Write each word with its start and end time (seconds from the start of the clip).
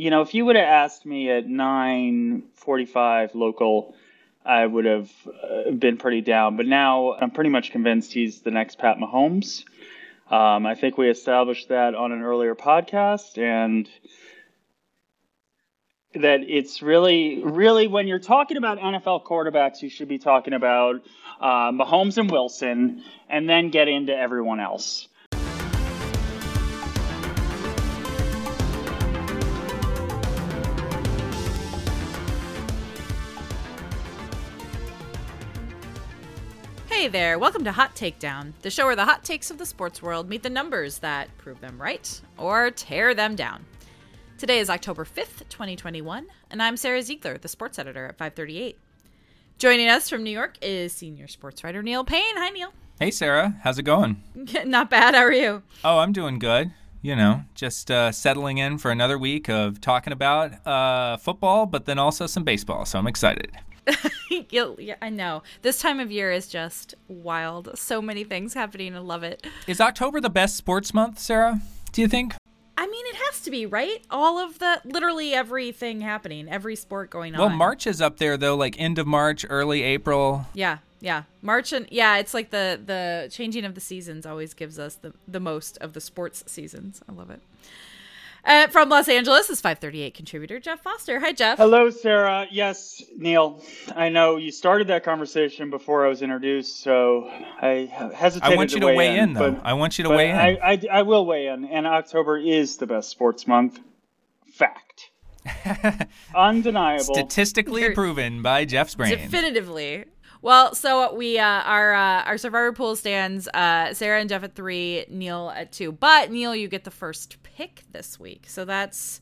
you 0.00 0.08
know, 0.08 0.22
if 0.22 0.32
you 0.32 0.46
would 0.46 0.56
have 0.56 0.64
asked 0.64 1.04
me 1.04 1.30
at 1.30 1.46
9:45 1.46 3.34
local, 3.34 3.94
I 4.46 4.64
would 4.64 4.86
have 4.86 5.10
uh, 5.26 5.72
been 5.72 5.98
pretty 5.98 6.22
down. 6.22 6.56
But 6.56 6.64
now 6.64 7.12
I'm 7.20 7.30
pretty 7.30 7.50
much 7.50 7.70
convinced 7.70 8.14
he's 8.14 8.40
the 8.40 8.50
next 8.50 8.78
Pat 8.78 8.96
Mahomes. 8.96 9.64
Um, 10.30 10.64
I 10.64 10.74
think 10.74 10.96
we 10.96 11.10
established 11.10 11.68
that 11.68 11.94
on 11.94 12.12
an 12.12 12.22
earlier 12.22 12.54
podcast, 12.54 13.36
and 13.36 13.90
that 16.14 16.40
it's 16.48 16.80
really, 16.80 17.42
really 17.44 17.86
when 17.86 18.08
you're 18.08 18.18
talking 18.18 18.56
about 18.56 18.78
NFL 18.78 19.24
quarterbacks, 19.24 19.82
you 19.82 19.90
should 19.90 20.08
be 20.08 20.18
talking 20.18 20.54
about 20.54 21.02
uh, 21.40 21.72
Mahomes 21.72 22.16
and 22.16 22.30
Wilson, 22.30 23.04
and 23.28 23.46
then 23.46 23.68
get 23.68 23.86
into 23.86 24.16
everyone 24.16 24.60
else. 24.60 25.08
There, 37.10 37.40
welcome 37.40 37.64
to 37.64 37.72
Hot 37.72 37.96
Takedown, 37.96 38.52
the 38.62 38.70
show 38.70 38.86
where 38.86 38.94
the 38.94 39.04
hot 39.04 39.24
takes 39.24 39.50
of 39.50 39.58
the 39.58 39.66
sports 39.66 40.00
world 40.00 40.28
meet 40.28 40.44
the 40.44 40.48
numbers 40.48 40.98
that 40.98 41.36
prove 41.38 41.60
them 41.60 41.82
right 41.82 42.20
or 42.38 42.70
tear 42.70 43.14
them 43.14 43.34
down. 43.34 43.64
Today 44.38 44.60
is 44.60 44.70
October 44.70 45.04
5th, 45.04 45.48
2021, 45.48 46.28
and 46.50 46.62
I'm 46.62 46.76
Sarah 46.76 47.02
Ziegler, 47.02 47.36
the 47.36 47.48
sports 47.48 47.80
editor 47.80 48.06
at 48.06 48.16
538. 48.16 48.78
Joining 49.58 49.88
us 49.88 50.08
from 50.08 50.22
New 50.22 50.30
York 50.30 50.56
is 50.62 50.92
senior 50.92 51.26
sports 51.26 51.64
writer 51.64 51.82
Neil 51.82 52.04
Paine. 52.04 52.36
Hi, 52.36 52.50
Neil. 52.50 52.72
Hey, 53.00 53.10
Sarah. 53.10 53.56
How's 53.64 53.80
it 53.80 53.82
going? 53.82 54.22
Not 54.64 54.88
bad. 54.88 55.16
How 55.16 55.22
are 55.22 55.32
you? 55.32 55.64
Oh, 55.82 55.98
I'm 55.98 56.12
doing 56.12 56.38
good. 56.38 56.70
You 57.02 57.16
know, 57.16 57.42
just 57.56 57.90
uh, 57.90 58.12
settling 58.12 58.58
in 58.58 58.78
for 58.78 58.92
another 58.92 59.18
week 59.18 59.48
of 59.48 59.80
talking 59.80 60.12
about 60.12 60.64
uh, 60.64 61.16
football, 61.16 61.66
but 61.66 61.86
then 61.86 61.98
also 61.98 62.28
some 62.28 62.44
baseball. 62.44 62.84
So 62.84 63.00
I'm 63.00 63.08
excited. 63.08 63.50
yeah, 64.50 64.96
I 65.00 65.10
know. 65.10 65.42
This 65.62 65.80
time 65.80 66.00
of 66.00 66.10
year 66.10 66.32
is 66.32 66.48
just 66.48 66.94
wild. 67.08 67.76
So 67.78 68.00
many 68.00 68.24
things 68.24 68.54
happening. 68.54 68.94
I 68.94 68.98
love 68.98 69.22
it. 69.22 69.46
Is 69.66 69.80
October 69.80 70.20
the 70.20 70.30
best 70.30 70.56
sports 70.56 70.94
month, 70.94 71.18
Sarah? 71.18 71.60
Do 71.92 72.00
you 72.02 72.08
think? 72.08 72.34
I 72.76 72.86
mean, 72.86 73.06
it 73.08 73.16
has 73.16 73.42
to 73.42 73.50
be, 73.50 73.66
right? 73.66 74.02
All 74.10 74.38
of 74.38 74.58
the 74.58 74.80
literally 74.84 75.34
everything 75.34 76.00
happening, 76.00 76.48
every 76.48 76.76
sport 76.76 77.10
going 77.10 77.34
on. 77.34 77.38
Well, 77.38 77.50
March 77.50 77.86
is 77.86 78.00
up 78.00 78.16
there 78.16 78.38
though, 78.38 78.56
like 78.56 78.80
end 78.80 78.98
of 78.98 79.06
March, 79.06 79.44
early 79.50 79.82
April. 79.82 80.46
Yeah, 80.54 80.78
yeah. 81.00 81.24
March 81.42 81.74
and 81.74 81.86
yeah, 81.90 82.16
it's 82.16 82.32
like 82.32 82.48
the 82.48 82.80
the 82.82 83.28
changing 83.30 83.66
of 83.66 83.74
the 83.74 83.82
seasons 83.82 84.24
always 84.24 84.54
gives 84.54 84.78
us 84.78 84.94
the 84.94 85.12
the 85.28 85.40
most 85.40 85.76
of 85.78 85.92
the 85.92 86.00
sports 86.00 86.42
seasons. 86.46 87.02
I 87.06 87.12
love 87.12 87.28
it. 87.28 87.42
Uh, 88.44 88.66
from 88.68 88.88
Los 88.88 89.08
Angeles 89.08 89.50
is 89.50 89.60
538 89.60 90.14
contributor 90.14 90.58
Jeff 90.58 90.82
Foster. 90.82 91.20
Hi, 91.20 91.32
Jeff. 91.32 91.58
Hello, 91.58 91.90
Sarah. 91.90 92.46
Yes, 92.50 93.02
Neil. 93.16 93.62
I 93.94 94.08
know 94.08 94.36
you 94.36 94.50
started 94.50 94.88
that 94.88 95.04
conversation 95.04 95.70
before 95.70 96.04
I 96.06 96.08
was 96.08 96.22
introduced, 96.22 96.82
so 96.82 97.28
I 97.60 97.90
hesitated. 98.14 98.54
I 98.54 98.56
want 98.56 98.72
you 98.72 98.80
to, 98.80 98.86
weigh, 98.86 98.96
weigh 98.96 99.18
in, 99.18 99.34
though. 99.34 99.52
But, 99.52 99.66
I 99.66 99.74
want 99.74 99.98
you 99.98 100.04
to 100.04 100.10
weigh 100.10 100.30
in. 100.30 100.36
I, 100.36 100.58
I, 100.62 100.80
I 100.90 101.02
will 101.02 101.26
weigh 101.26 101.48
in, 101.48 101.64
and 101.64 101.86
October 101.86 102.38
is 102.38 102.78
the 102.78 102.86
best 102.86 103.10
sports 103.10 103.46
month. 103.46 103.78
Fact. 104.54 105.10
Undeniable. 106.34 107.14
Statistically 107.14 107.90
proven 107.90 108.42
by 108.42 108.64
Jeff's 108.64 108.94
brain. 108.94 109.10
Definitively. 109.10 110.04
Well, 110.42 110.74
so 110.74 111.14
we 111.14 111.38
uh, 111.38 111.44
our 111.44 111.92
uh, 111.94 112.22
our 112.24 112.38
survivor 112.38 112.72
pool 112.72 112.96
stands 112.96 113.46
uh, 113.48 113.92
Sarah 113.92 114.20
and 114.20 114.28
Jeff 114.28 114.42
at 114.42 114.54
three, 114.54 115.04
Neil 115.10 115.52
at 115.54 115.70
two. 115.70 115.92
But 115.92 116.30
Neil, 116.30 116.54
you 116.54 116.66
get 116.68 116.84
the 116.84 116.90
first 116.90 117.42
pick 117.42 117.82
this 117.92 118.18
week, 118.18 118.46
so 118.48 118.64
that's 118.64 119.20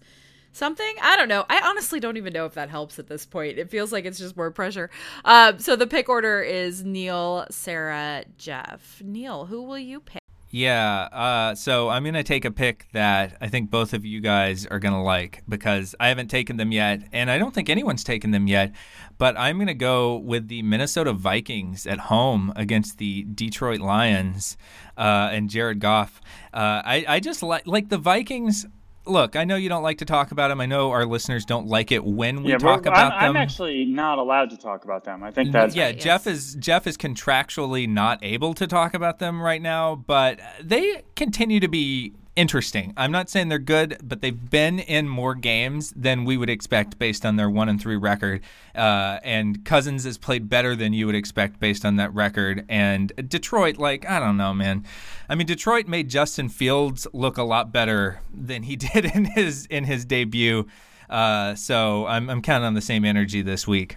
something. 0.52 0.94
I 1.02 1.16
don't 1.16 1.28
know. 1.28 1.44
I 1.48 1.60
honestly 1.64 1.98
don't 1.98 2.16
even 2.16 2.32
know 2.32 2.46
if 2.46 2.54
that 2.54 2.70
helps 2.70 3.00
at 3.00 3.08
this 3.08 3.26
point. 3.26 3.58
It 3.58 3.68
feels 3.68 3.92
like 3.92 4.04
it's 4.04 4.18
just 4.18 4.36
more 4.36 4.52
pressure. 4.52 4.90
Um, 5.24 5.58
so 5.58 5.74
the 5.74 5.88
pick 5.88 6.08
order 6.08 6.40
is 6.40 6.84
Neil, 6.84 7.46
Sarah, 7.50 8.24
Jeff. 8.36 9.02
Neil, 9.04 9.46
who 9.46 9.62
will 9.62 9.78
you 9.78 10.00
pick? 10.00 10.22
Yeah, 10.50 11.08
uh, 11.12 11.54
so 11.54 11.90
I'm 11.90 12.04
going 12.04 12.14
to 12.14 12.22
take 12.22 12.46
a 12.46 12.50
pick 12.50 12.86
that 12.92 13.36
I 13.38 13.48
think 13.48 13.70
both 13.70 13.92
of 13.92 14.06
you 14.06 14.20
guys 14.20 14.64
are 14.64 14.78
going 14.78 14.94
to 14.94 15.00
like 15.00 15.42
because 15.46 15.94
I 16.00 16.08
haven't 16.08 16.28
taken 16.28 16.56
them 16.56 16.72
yet, 16.72 17.02
and 17.12 17.30
I 17.30 17.36
don't 17.36 17.54
think 17.54 17.68
anyone's 17.68 18.02
taken 18.02 18.30
them 18.30 18.46
yet. 18.46 18.72
But 19.18 19.36
I'm 19.36 19.58
going 19.58 19.66
to 19.66 19.74
go 19.74 20.16
with 20.16 20.48
the 20.48 20.62
Minnesota 20.62 21.12
Vikings 21.12 21.86
at 21.86 21.98
home 21.98 22.52
against 22.56 22.96
the 22.96 23.24
Detroit 23.24 23.80
Lions 23.80 24.56
uh, 24.96 25.28
and 25.32 25.50
Jared 25.50 25.80
Goff. 25.80 26.22
Uh, 26.54 26.80
I, 26.84 27.04
I 27.06 27.20
just 27.20 27.42
like 27.42 27.66
like 27.66 27.90
the 27.90 27.98
Vikings. 27.98 28.64
Look, 29.08 29.36
I 29.36 29.44
know 29.44 29.56
you 29.56 29.68
don't 29.68 29.82
like 29.82 29.98
to 29.98 30.04
talk 30.04 30.30
about 30.30 30.48
them. 30.48 30.60
I 30.60 30.66
know 30.66 30.90
our 30.90 31.06
listeners 31.06 31.44
don't 31.44 31.66
like 31.66 31.90
it 31.90 32.04
when 32.04 32.42
we 32.42 32.52
yeah, 32.52 32.58
talk 32.58 32.86
about 32.86 33.12
I'm, 33.12 33.20
them. 33.20 33.36
I'm 33.36 33.42
actually 33.42 33.84
not 33.84 34.18
allowed 34.18 34.50
to 34.50 34.56
talk 34.56 34.84
about 34.84 35.04
them. 35.04 35.22
I 35.22 35.30
think 35.30 35.52
that's 35.52 35.74
yeah, 35.74 35.88
yes. 35.88 36.02
Jeff 36.02 36.26
is 36.26 36.54
Jeff 36.56 36.86
is 36.86 36.96
contractually 36.96 37.88
not 37.88 38.18
able 38.22 38.54
to 38.54 38.66
talk 38.66 38.94
about 38.94 39.18
them 39.18 39.40
right 39.40 39.62
now, 39.62 39.94
but 39.94 40.40
they 40.62 41.02
continue 41.16 41.60
to 41.60 41.68
be 41.68 42.14
interesting. 42.38 42.94
I'm 42.96 43.10
not 43.10 43.28
saying 43.28 43.48
they're 43.48 43.58
good, 43.58 43.98
but 44.00 44.22
they've 44.22 44.50
been 44.50 44.78
in 44.78 45.08
more 45.08 45.34
games 45.34 45.92
than 45.96 46.24
we 46.24 46.36
would 46.36 46.48
expect 46.48 46.96
based 46.96 47.26
on 47.26 47.34
their 47.34 47.50
one 47.50 47.68
and 47.68 47.82
three 47.82 47.96
record. 47.96 48.42
Uh, 48.76 49.18
and 49.24 49.64
Cousins 49.64 50.04
has 50.04 50.16
played 50.16 50.48
better 50.48 50.76
than 50.76 50.92
you 50.92 51.06
would 51.06 51.16
expect 51.16 51.58
based 51.58 51.84
on 51.84 51.96
that 51.96 52.14
record. 52.14 52.64
And 52.68 53.12
Detroit, 53.28 53.78
like 53.78 54.08
I 54.08 54.20
don't 54.20 54.36
know, 54.36 54.54
man. 54.54 54.84
I 55.28 55.34
mean, 55.34 55.48
Detroit 55.48 55.88
made 55.88 56.08
Justin 56.08 56.48
Fields 56.48 57.08
look 57.12 57.38
a 57.38 57.42
lot 57.42 57.72
better 57.72 58.20
than 58.32 58.62
he 58.62 58.76
did 58.92 59.04
in 59.04 59.24
his 59.24 59.66
in 59.66 59.84
his 59.84 60.04
debut. 60.04 60.68
Uh, 61.10 61.56
so 61.56 62.06
I'm 62.06 62.30
I'm 62.30 62.40
kind 62.40 62.62
of 62.62 62.68
on 62.68 62.74
the 62.74 62.80
same 62.80 63.04
energy 63.04 63.42
this 63.42 63.66
week. 63.66 63.96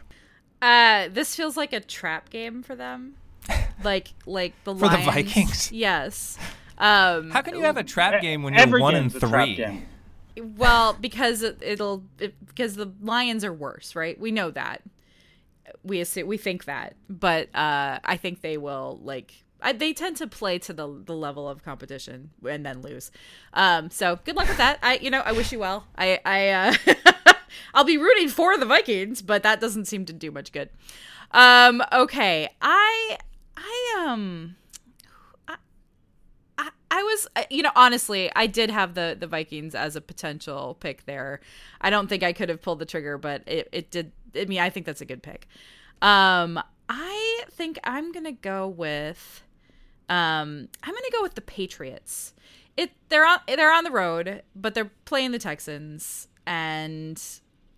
Uh, 0.63 1.09
this 1.12 1.35
feels 1.35 1.56
like 1.56 1.73
a 1.73 1.79
trap 1.79 2.29
game 2.29 2.63
for 2.63 2.75
them. 2.75 3.16
Like 3.84 4.09
like 4.28 4.53
the 4.63 4.75
For 4.75 4.90
the 4.90 4.97
Vikings? 4.97 5.72
Yes. 5.72 6.38
Um, 6.81 7.30
How 7.30 7.44
can 7.44 7.56
you 7.56 7.64
have 7.64 7.78
a 7.78 7.84
trap 7.84 8.22
game 8.22 8.42
when 8.42 8.56
you're 8.56 8.80
one 8.80 8.96
and 8.96 9.12
game's 9.12 9.24
a 9.24 9.28
trap 9.28 9.47
three? 9.56 9.86
Well, 10.58 10.97
because 11.00 11.44
it, 11.44 11.59
it'll 11.62 12.03
it, 12.19 12.34
because 12.47 12.75
the 12.75 12.92
Lions 13.02 13.46
are 13.46 13.53
worse, 13.53 13.96
right? 13.96 14.19
We 14.19 14.31
know 14.31 14.50
that. 14.52 14.81
We 15.84 16.02
assume, 16.02 16.28
we 16.28 16.38
think 16.38 16.66
that, 16.66 16.96
but 17.08 17.53
uh, 17.56 18.00
I 18.03 18.18
think 18.18 18.41
they 18.41 18.58
will 18.58 19.00
like. 19.03 19.44
I, 19.62 19.74
they 19.74 19.94
tend 19.94 20.18
to 20.18 20.28
play 20.28 20.58
to 20.59 20.74
the 20.74 20.88
the 21.06 21.14
level 21.14 21.47
of 21.47 21.64
competition 21.64 22.31
and 22.47 22.66
then 22.66 22.81
lose. 22.81 23.12
Um, 23.53 23.91
so 23.91 24.20
good 24.24 24.36
luck 24.36 24.47
with 24.47 24.58
that. 24.58 24.80
I 24.81 24.97
you 24.97 25.12
know 25.12 25.22
I 25.22 25.34
wish 25.34 25.52
you 25.52 25.59
well. 25.59 25.86
I 25.97 26.20
I 26.25 26.50
uh, 26.50 27.34
I'll 27.75 27.84
be 27.84 27.97
rooting 27.97 28.30
for 28.30 28.58
the 28.58 28.66
Vikings, 28.66 29.22
but 29.22 29.44
that 29.44 29.62
doesn't 29.62 29.86
seem 29.86 30.06
to 30.06 30.14
do 30.14 30.31
much 30.31 30.52
good. 30.52 30.70
Um, 31.30 31.84
okay, 31.94 32.50
I 32.59 33.18
I 33.56 34.06
um. 34.08 34.56
I, 36.91 37.02
was, 37.03 37.28
uh, 37.38 37.44
you 37.50 37.63
know, 37.63 37.72
honestly, 37.75 38.29
I 38.35 38.47
did 38.47 38.69
have 38.69 38.94
the 38.94 39.16
the 39.18 39.25
Vikings 39.25 39.74
as 39.74 39.96
a 39.96 40.02
potential 40.02 40.75
pick 40.79 41.06
there. 41.06 41.40
I 41.79 41.90
don't 41.90 42.07
think 42.07 42.22
I 42.22 42.34
could 42.34 42.50
have 42.50 42.62
pulled 42.62 42.79
the 42.79 42.85
trigger, 42.85 43.18
but 43.18 43.44
it, 43.47 43.69
it 43.72 43.91
did. 43.91 44.12
I 44.35 44.46
mean, 44.46 44.59
I 44.59 44.69
think 44.69 44.85
that's 44.85 45.02
a 45.02 45.06
good 45.06 45.24
pick. 45.24 45.47
Um, 46.02 46.62
I 46.90 47.44
think 47.52 47.79
I'm 47.85 48.12
gonna 48.12 48.34
go 48.34 48.68
with, 48.68 49.44
um, 50.09 50.68
I'm 50.84 50.94
gonna 50.94 51.12
go 51.13 51.22
with 51.22 51.35
the 51.35 51.41
Patriots. 51.41 52.34
It 52.75 52.91
they're 53.08 53.25
on 53.25 53.40
they're 53.47 53.73
on 53.73 53.85
the 53.85 53.91
road, 53.91 54.44
but 54.53 54.73
they're 54.73 54.91
playing 55.06 55.31
the 55.31 55.40
Texans, 55.40 56.28
and 56.46 57.22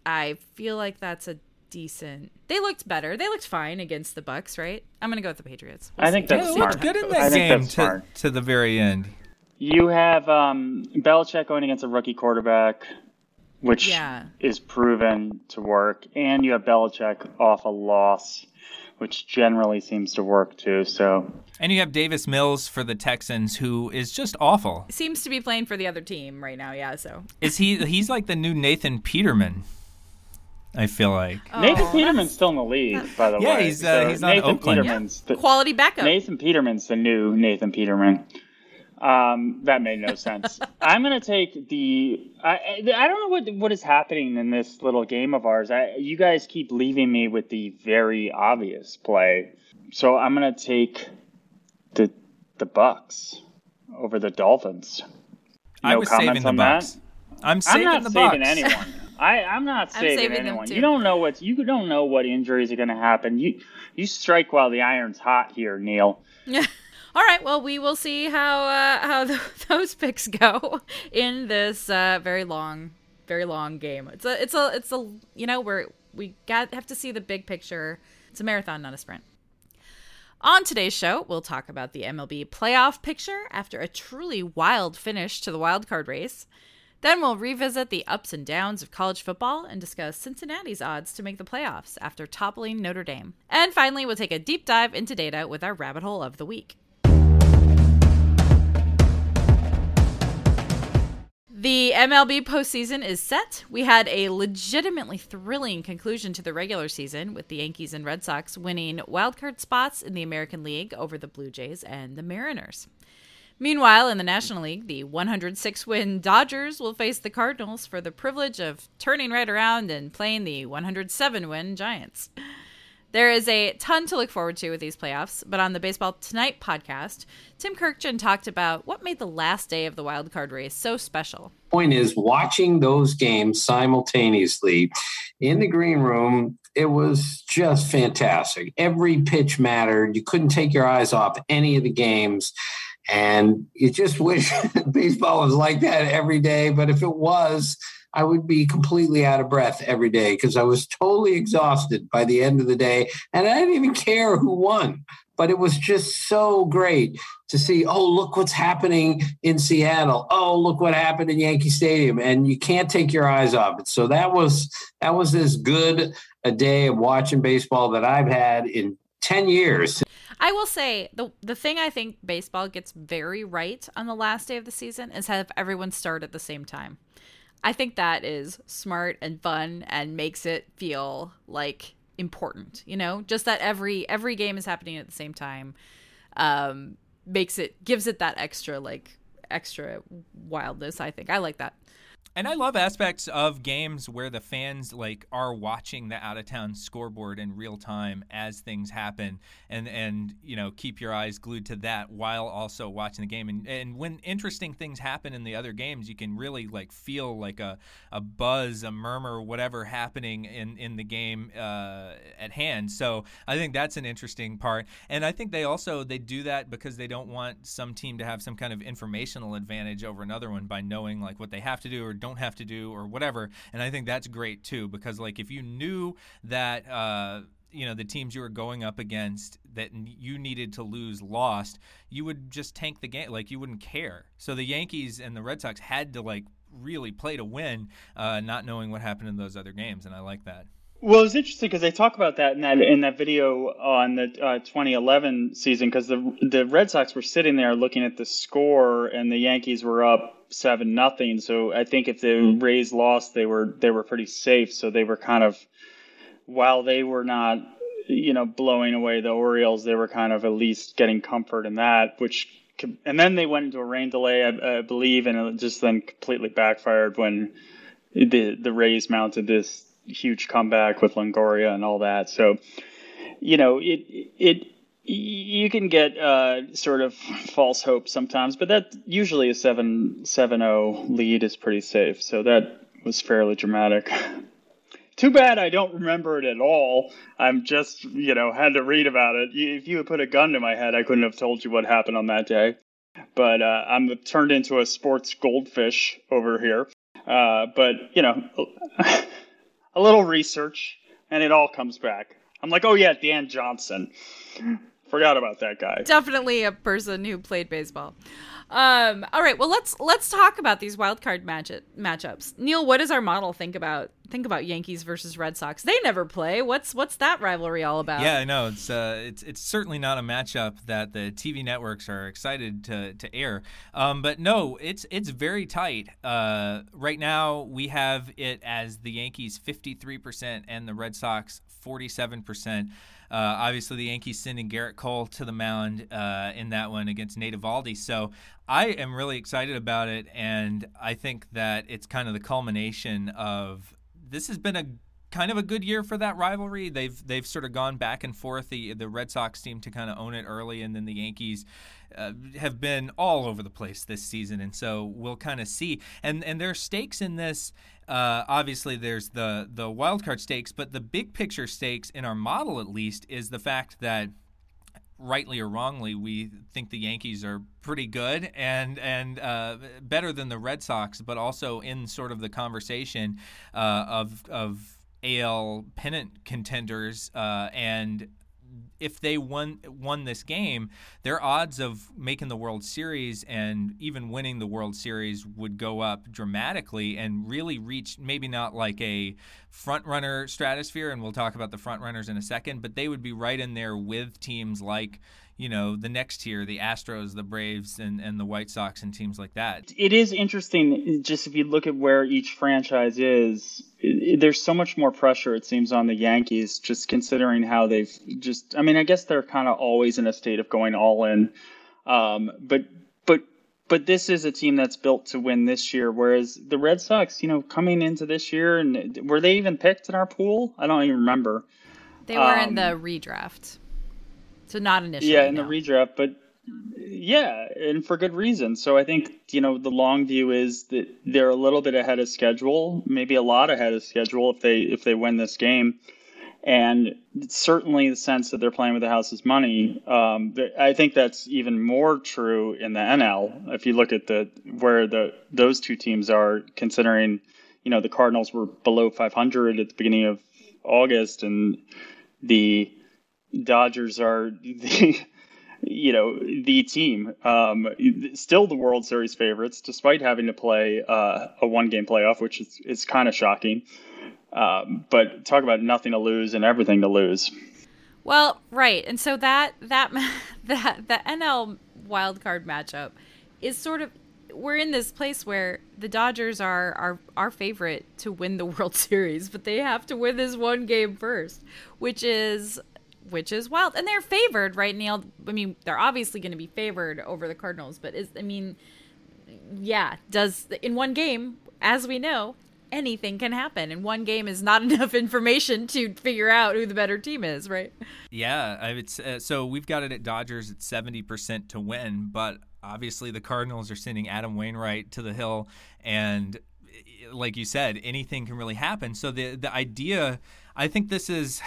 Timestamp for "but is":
488.00-488.30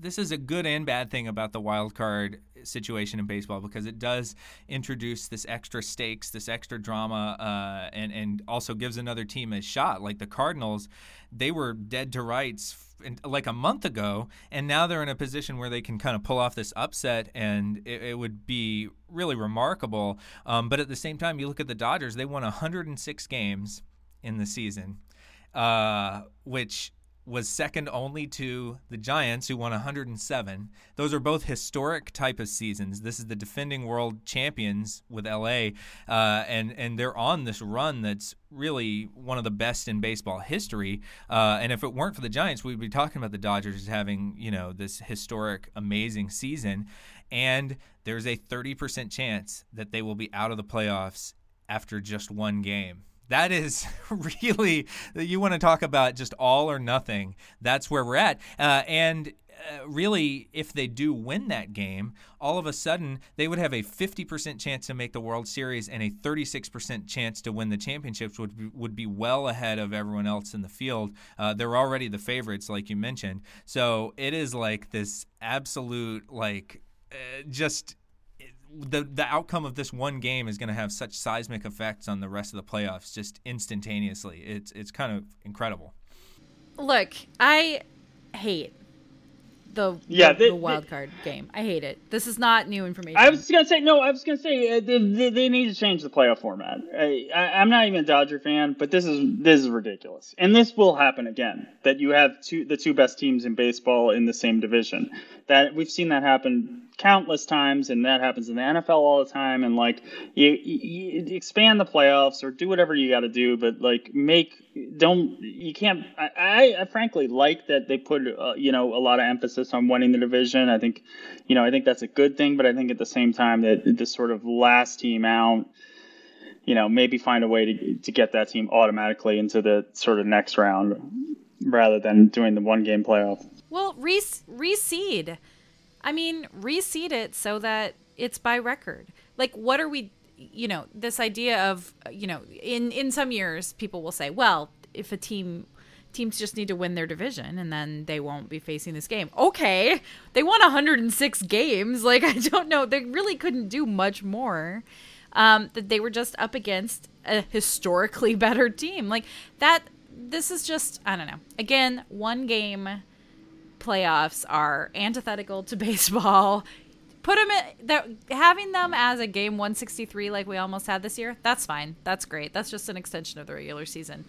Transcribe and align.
this 0.00 0.18
is 0.18 0.30
a 0.30 0.36
good 0.36 0.66
and 0.66 0.86
bad 0.86 1.10
thing 1.10 1.26
about 1.28 1.52
the 1.52 1.60
wild 1.60 1.94
card 1.94 2.40
situation 2.62 3.18
in 3.18 3.26
baseball 3.26 3.60
because 3.60 3.86
it 3.86 3.98
does 3.98 4.34
introduce 4.68 5.28
this 5.28 5.44
extra 5.48 5.82
stakes, 5.82 6.30
this 6.30 6.48
extra 6.48 6.80
drama, 6.80 7.36
uh, 7.38 7.90
and 7.92 8.12
and 8.12 8.42
also 8.46 8.74
gives 8.74 8.96
another 8.96 9.24
team 9.24 9.52
a 9.52 9.60
shot. 9.60 10.02
Like 10.02 10.18
the 10.18 10.26
Cardinals, 10.26 10.88
they 11.32 11.50
were 11.50 11.72
dead 11.72 12.12
to 12.14 12.22
rights 12.22 12.76
like 13.24 13.46
a 13.46 13.52
month 13.52 13.84
ago, 13.84 14.28
and 14.50 14.66
now 14.66 14.86
they're 14.86 15.02
in 15.02 15.08
a 15.08 15.14
position 15.14 15.58
where 15.58 15.70
they 15.70 15.80
can 15.80 15.98
kind 15.98 16.16
of 16.16 16.22
pull 16.22 16.38
off 16.38 16.54
this 16.54 16.72
upset, 16.76 17.28
and 17.34 17.82
it, 17.84 18.02
it 18.02 18.18
would 18.18 18.46
be 18.46 18.88
really 19.08 19.36
remarkable. 19.36 20.18
Um, 20.46 20.68
but 20.68 20.80
at 20.80 20.88
the 20.88 20.96
same 20.96 21.18
time, 21.18 21.38
you 21.38 21.48
look 21.48 21.60
at 21.60 21.68
the 21.68 21.74
Dodgers; 21.74 22.14
they 22.14 22.24
won 22.24 22.42
106 22.42 23.26
games 23.26 23.82
in 24.22 24.38
the 24.38 24.46
season, 24.46 24.98
uh, 25.54 26.22
which 26.44 26.92
was 27.28 27.48
second 27.48 27.88
only 27.90 28.26
to 28.26 28.78
the 28.88 28.96
Giants, 28.96 29.48
who 29.48 29.56
won 29.56 29.72
107. 29.72 30.70
Those 30.96 31.12
are 31.12 31.20
both 31.20 31.44
historic 31.44 32.10
type 32.12 32.40
of 32.40 32.48
seasons. 32.48 33.02
This 33.02 33.18
is 33.18 33.26
the 33.26 33.36
defending 33.36 33.84
world 33.84 34.24
champions 34.24 35.02
with 35.10 35.26
LA, 35.26 35.70
uh, 36.08 36.44
and 36.48 36.72
and 36.76 36.98
they're 36.98 37.16
on 37.16 37.44
this 37.44 37.60
run 37.60 38.02
that's 38.02 38.34
really 38.50 39.08
one 39.14 39.38
of 39.38 39.44
the 39.44 39.50
best 39.50 39.88
in 39.88 40.00
baseball 40.00 40.38
history. 40.38 41.02
Uh, 41.28 41.58
and 41.60 41.70
if 41.70 41.82
it 41.82 41.92
weren't 41.92 42.14
for 42.14 42.22
the 42.22 42.28
Giants, 42.28 42.64
we'd 42.64 42.80
be 42.80 42.88
talking 42.88 43.18
about 43.18 43.32
the 43.32 43.38
Dodgers 43.38 43.86
having 43.86 44.34
you 44.38 44.50
know 44.50 44.72
this 44.72 45.00
historic, 45.00 45.70
amazing 45.76 46.30
season. 46.30 46.86
And 47.30 47.76
there's 48.04 48.26
a 48.26 48.38
30% 48.38 49.10
chance 49.10 49.66
that 49.74 49.92
they 49.92 50.00
will 50.00 50.14
be 50.14 50.32
out 50.32 50.50
of 50.50 50.56
the 50.56 50.64
playoffs 50.64 51.34
after 51.68 52.00
just 52.00 52.30
one 52.30 52.62
game 52.62 53.02
that 53.28 53.52
is 53.52 53.86
really 54.10 54.86
you 55.14 55.40
want 55.40 55.52
to 55.52 55.58
talk 55.58 55.82
about 55.82 56.14
just 56.14 56.34
all 56.34 56.70
or 56.70 56.78
nothing. 56.78 57.34
That's 57.60 57.90
where 57.90 58.04
we're 58.04 58.16
at, 58.16 58.40
uh, 58.58 58.82
and. 58.86 59.32
Uh, 59.58 59.88
really, 59.88 60.48
if 60.52 60.72
they 60.72 60.86
do 60.86 61.12
win 61.12 61.48
that 61.48 61.72
game, 61.72 62.12
all 62.40 62.58
of 62.58 62.66
a 62.66 62.72
sudden 62.72 63.18
they 63.34 63.48
would 63.48 63.58
have 63.58 63.72
a 63.72 63.82
50% 63.82 64.60
chance 64.60 64.86
to 64.86 64.94
make 64.94 65.12
the 65.12 65.20
World 65.20 65.48
Series 65.48 65.88
and 65.88 66.00
a 66.00 66.10
36% 66.10 67.08
chance 67.08 67.42
to 67.42 67.50
win 67.50 67.68
the 67.68 67.76
championships, 67.76 68.38
would 68.38 68.72
would 68.72 68.94
be 68.94 69.04
well 69.04 69.48
ahead 69.48 69.80
of 69.80 69.92
everyone 69.92 70.28
else 70.28 70.54
in 70.54 70.62
the 70.62 70.68
field. 70.68 71.10
Uh, 71.36 71.54
they're 71.54 71.76
already 71.76 72.06
the 72.06 72.18
favorites, 72.18 72.68
like 72.68 72.88
you 72.88 72.94
mentioned. 72.94 73.40
So 73.64 74.14
it 74.16 74.32
is 74.32 74.54
like 74.54 74.90
this 74.90 75.26
absolute, 75.40 76.32
like, 76.32 76.80
uh, 77.10 77.42
just 77.50 77.96
the 78.74 79.02
the 79.02 79.24
outcome 79.24 79.64
of 79.64 79.74
this 79.74 79.92
one 79.92 80.20
game 80.20 80.48
is 80.48 80.58
going 80.58 80.68
to 80.68 80.74
have 80.74 80.92
such 80.92 81.14
seismic 81.14 81.64
effects 81.64 82.08
on 82.08 82.20
the 82.20 82.28
rest 82.28 82.52
of 82.52 82.56
the 82.56 82.70
playoffs 82.70 83.12
just 83.14 83.40
instantaneously. 83.44 84.40
It's 84.40 84.72
it's 84.72 84.90
kind 84.90 85.16
of 85.16 85.24
incredible. 85.44 85.94
Look, 86.76 87.14
I 87.40 87.82
hate 88.34 88.74
the 89.74 89.98
yeah 90.08 90.32
the, 90.32 90.48
the 90.48 90.54
wild 90.54 90.84
the, 90.84 90.88
card 90.88 91.10
game. 91.24 91.50
I 91.54 91.62
hate 91.62 91.84
it. 91.84 92.10
This 92.10 92.26
is 92.26 92.38
not 92.38 92.68
new 92.68 92.86
information. 92.86 93.16
I 93.16 93.30
was 93.30 93.48
gonna 93.48 93.64
say 93.64 93.80
no. 93.80 94.00
I 94.00 94.10
was 94.10 94.24
gonna 94.24 94.38
say 94.38 94.76
uh, 94.76 94.80
they, 94.80 95.30
they, 95.30 95.48
need 95.48 95.68
to 95.68 95.74
change 95.74 96.02
the 96.02 96.10
playoff 96.10 96.40
format. 96.40 96.78
I, 96.94 97.28
I, 97.34 97.62
am 97.62 97.70
not 97.70 97.86
even 97.86 98.00
a 98.00 98.04
Dodger 98.04 98.40
fan, 98.40 98.74
but 98.78 98.90
this 98.90 99.04
is 99.04 99.38
this 99.38 99.60
is 99.60 99.68
ridiculous, 99.68 100.34
and 100.36 100.54
this 100.54 100.76
will 100.76 100.94
happen 100.96 101.26
again. 101.26 101.68
That 101.84 102.00
you 102.00 102.10
have 102.10 102.40
two 102.42 102.64
the 102.64 102.76
two 102.76 102.94
best 102.94 103.18
teams 103.18 103.44
in 103.44 103.54
baseball 103.54 104.10
in 104.10 104.26
the 104.26 104.34
same 104.34 104.60
division. 104.60 105.10
That 105.48 105.74
we've 105.74 105.90
seen 105.90 106.10
that 106.10 106.22
happen 106.22 106.88
countless 106.98 107.46
times, 107.46 107.90
and 107.90 108.04
that 108.04 108.20
happens 108.20 108.48
in 108.48 108.56
the 108.56 108.62
NFL 108.62 108.90
all 108.90 109.24
the 109.24 109.30
time. 109.30 109.64
And 109.64 109.76
like, 109.76 110.02
you, 110.34 110.50
you, 110.50 111.22
you 111.22 111.36
expand 111.36 111.80
the 111.80 111.86
playoffs 111.86 112.42
or 112.42 112.50
do 112.50 112.68
whatever 112.68 112.94
you 112.94 113.08
got 113.08 113.20
to 113.20 113.28
do, 113.28 113.56
but 113.56 113.80
like, 113.80 114.12
make 114.12 114.52
don't 114.96 115.40
you 115.40 115.72
can't. 115.72 116.04
I, 116.16 116.30
I, 116.36 116.82
I 116.82 116.84
frankly 116.84 117.28
like 117.28 117.68
that 117.68 117.88
they 117.88 117.98
put 117.98 118.22
uh, 118.26 118.54
you 118.56 118.72
know 118.72 118.94
a 118.94 119.00
lot 119.00 119.20
of 119.20 119.24
emphasis 119.24 119.72
on 119.72 119.88
winning 119.88 120.12
the 120.12 120.18
division. 120.18 120.68
I 120.68 120.78
think, 120.78 121.02
you 121.46 121.54
know, 121.54 121.64
I 121.64 121.70
think 121.70 121.84
that's 121.84 122.02
a 122.02 122.08
good 122.08 122.36
thing, 122.36 122.56
but 122.56 122.66
I 122.66 122.74
think 122.74 122.90
at 122.90 122.98
the 122.98 123.06
same 123.06 123.32
time 123.32 123.62
that 123.62 123.82
this 123.84 124.12
sort 124.12 124.30
of 124.30 124.44
last 124.44 125.00
team 125.00 125.24
out 125.24 125.66
you 126.64 126.74
know, 126.74 126.86
maybe 126.86 127.16
find 127.16 127.44
a 127.44 127.48
way 127.48 127.64
to 127.64 127.94
to 127.94 128.12
get 128.12 128.32
that 128.32 128.50
team 128.50 128.68
automatically 128.70 129.38
into 129.38 129.62
the 129.62 129.86
sort 129.94 130.20
of 130.20 130.26
next 130.26 130.58
round. 130.58 131.36
rather 131.64 131.98
than 131.98 132.28
doing 132.28 132.54
the 132.54 132.60
one 132.60 132.84
game 132.84 133.04
playoff. 133.04 133.42
Well, 133.70 133.94
re- 133.98 134.20
reseed. 134.20 135.38
I 136.02 136.12
mean, 136.12 136.48
reseed 136.58 137.12
it 137.12 137.34
so 137.34 137.58
that 137.58 137.94
it's 138.16 138.38
by 138.38 138.58
record. 138.58 139.08
Like, 139.36 139.52
what 139.54 139.80
are 139.80 139.88
we? 139.88 140.10
You 140.36 140.68
know, 140.68 140.86
this 140.94 141.18
idea 141.18 141.70
of 141.70 141.92
you 142.10 142.26
know, 142.26 142.42
in 142.62 142.92
in 142.92 143.10
some 143.10 143.32
years, 143.32 143.72
people 143.74 144.02
will 144.02 144.12
say, 144.12 144.30
well, 144.30 144.70
if 144.94 145.12
a 145.12 145.16
team 145.16 145.66
teams 146.12 146.38
just 146.38 146.56
need 146.56 146.68
to 146.68 146.76
win 146.76 146.94
their 146.94 147.06
division 147.06 147.58
and 147.58 147.72
then 147.72 148.04
they 148.06 148.18
won't 148.18 148.48
be 148.48 148.58
facing 148.58 148.94
this 148.94 149.06
game. 149.06 149.30
Okay. 149.36 150.00
They 150.32 150.42
won 150.42 150.60
106 150.60 151.42
games. 151.42 152.02
Like 152.08 152.24
I 152.24 152.32
don't 152.32 152.68
know, 152.68 152.86
they 152.86 153.04
really 153.04 153.36
couldn't 153.36 153.68
do 153.68 153.84
much 153.84 154.22
more. 154.22 154.82
Um 155.34 155.70
that 155.74 155.90
they 155.90 156.00
were 156.00 156.10
just 156.10 156.34
up 156.38 156.54
against 156.54 157.08
a 157.26 157.42
historically 157.42 158.34
better 158.46 158.70
team. 158.70 159.08
Like 159.08 159.24
that 159.58 159.84
this 160.10 160.50
is 160.50 160.62
just 160.66 161.00
I 161.04 161.16
don't 161.16 161.26
know. 161.26 161.40
Again, 161.58 162.04
one 162.08 162.46
game 162.46 163.02
playoffs 163.88 164.44
are 164.48 164.90
antithetical 164.94 165.62
to 165.64 165.76
baseball. 165.88 166.64
Put 167.22 167.36
them 167.36 167.50
in 167.50 167.86
that 167.86 168.08
having 168.30 168.72
them 168.72 168.92
as 168.94 169.20
a 169.20 169.26
game 169.26 169.58
163 169.58 170.30
like 170.30 170.46
we 170.46 170.56
almost 170.56 170.86
had 170.86 171.02
this 171.02 171.18
year. 171.18 171.36
That's 171.42 171.66
fine. 171.66 171.96
That's 172.04 172.24
great. 172.24 172.52
That's 172.52 172.70
just 172.70 172.88
an 172.88 172.96
extension 172.96 173.40
of 173.40 173.46
the 173.46 173.54
regular 173.54 173.86
season 173.86 174.24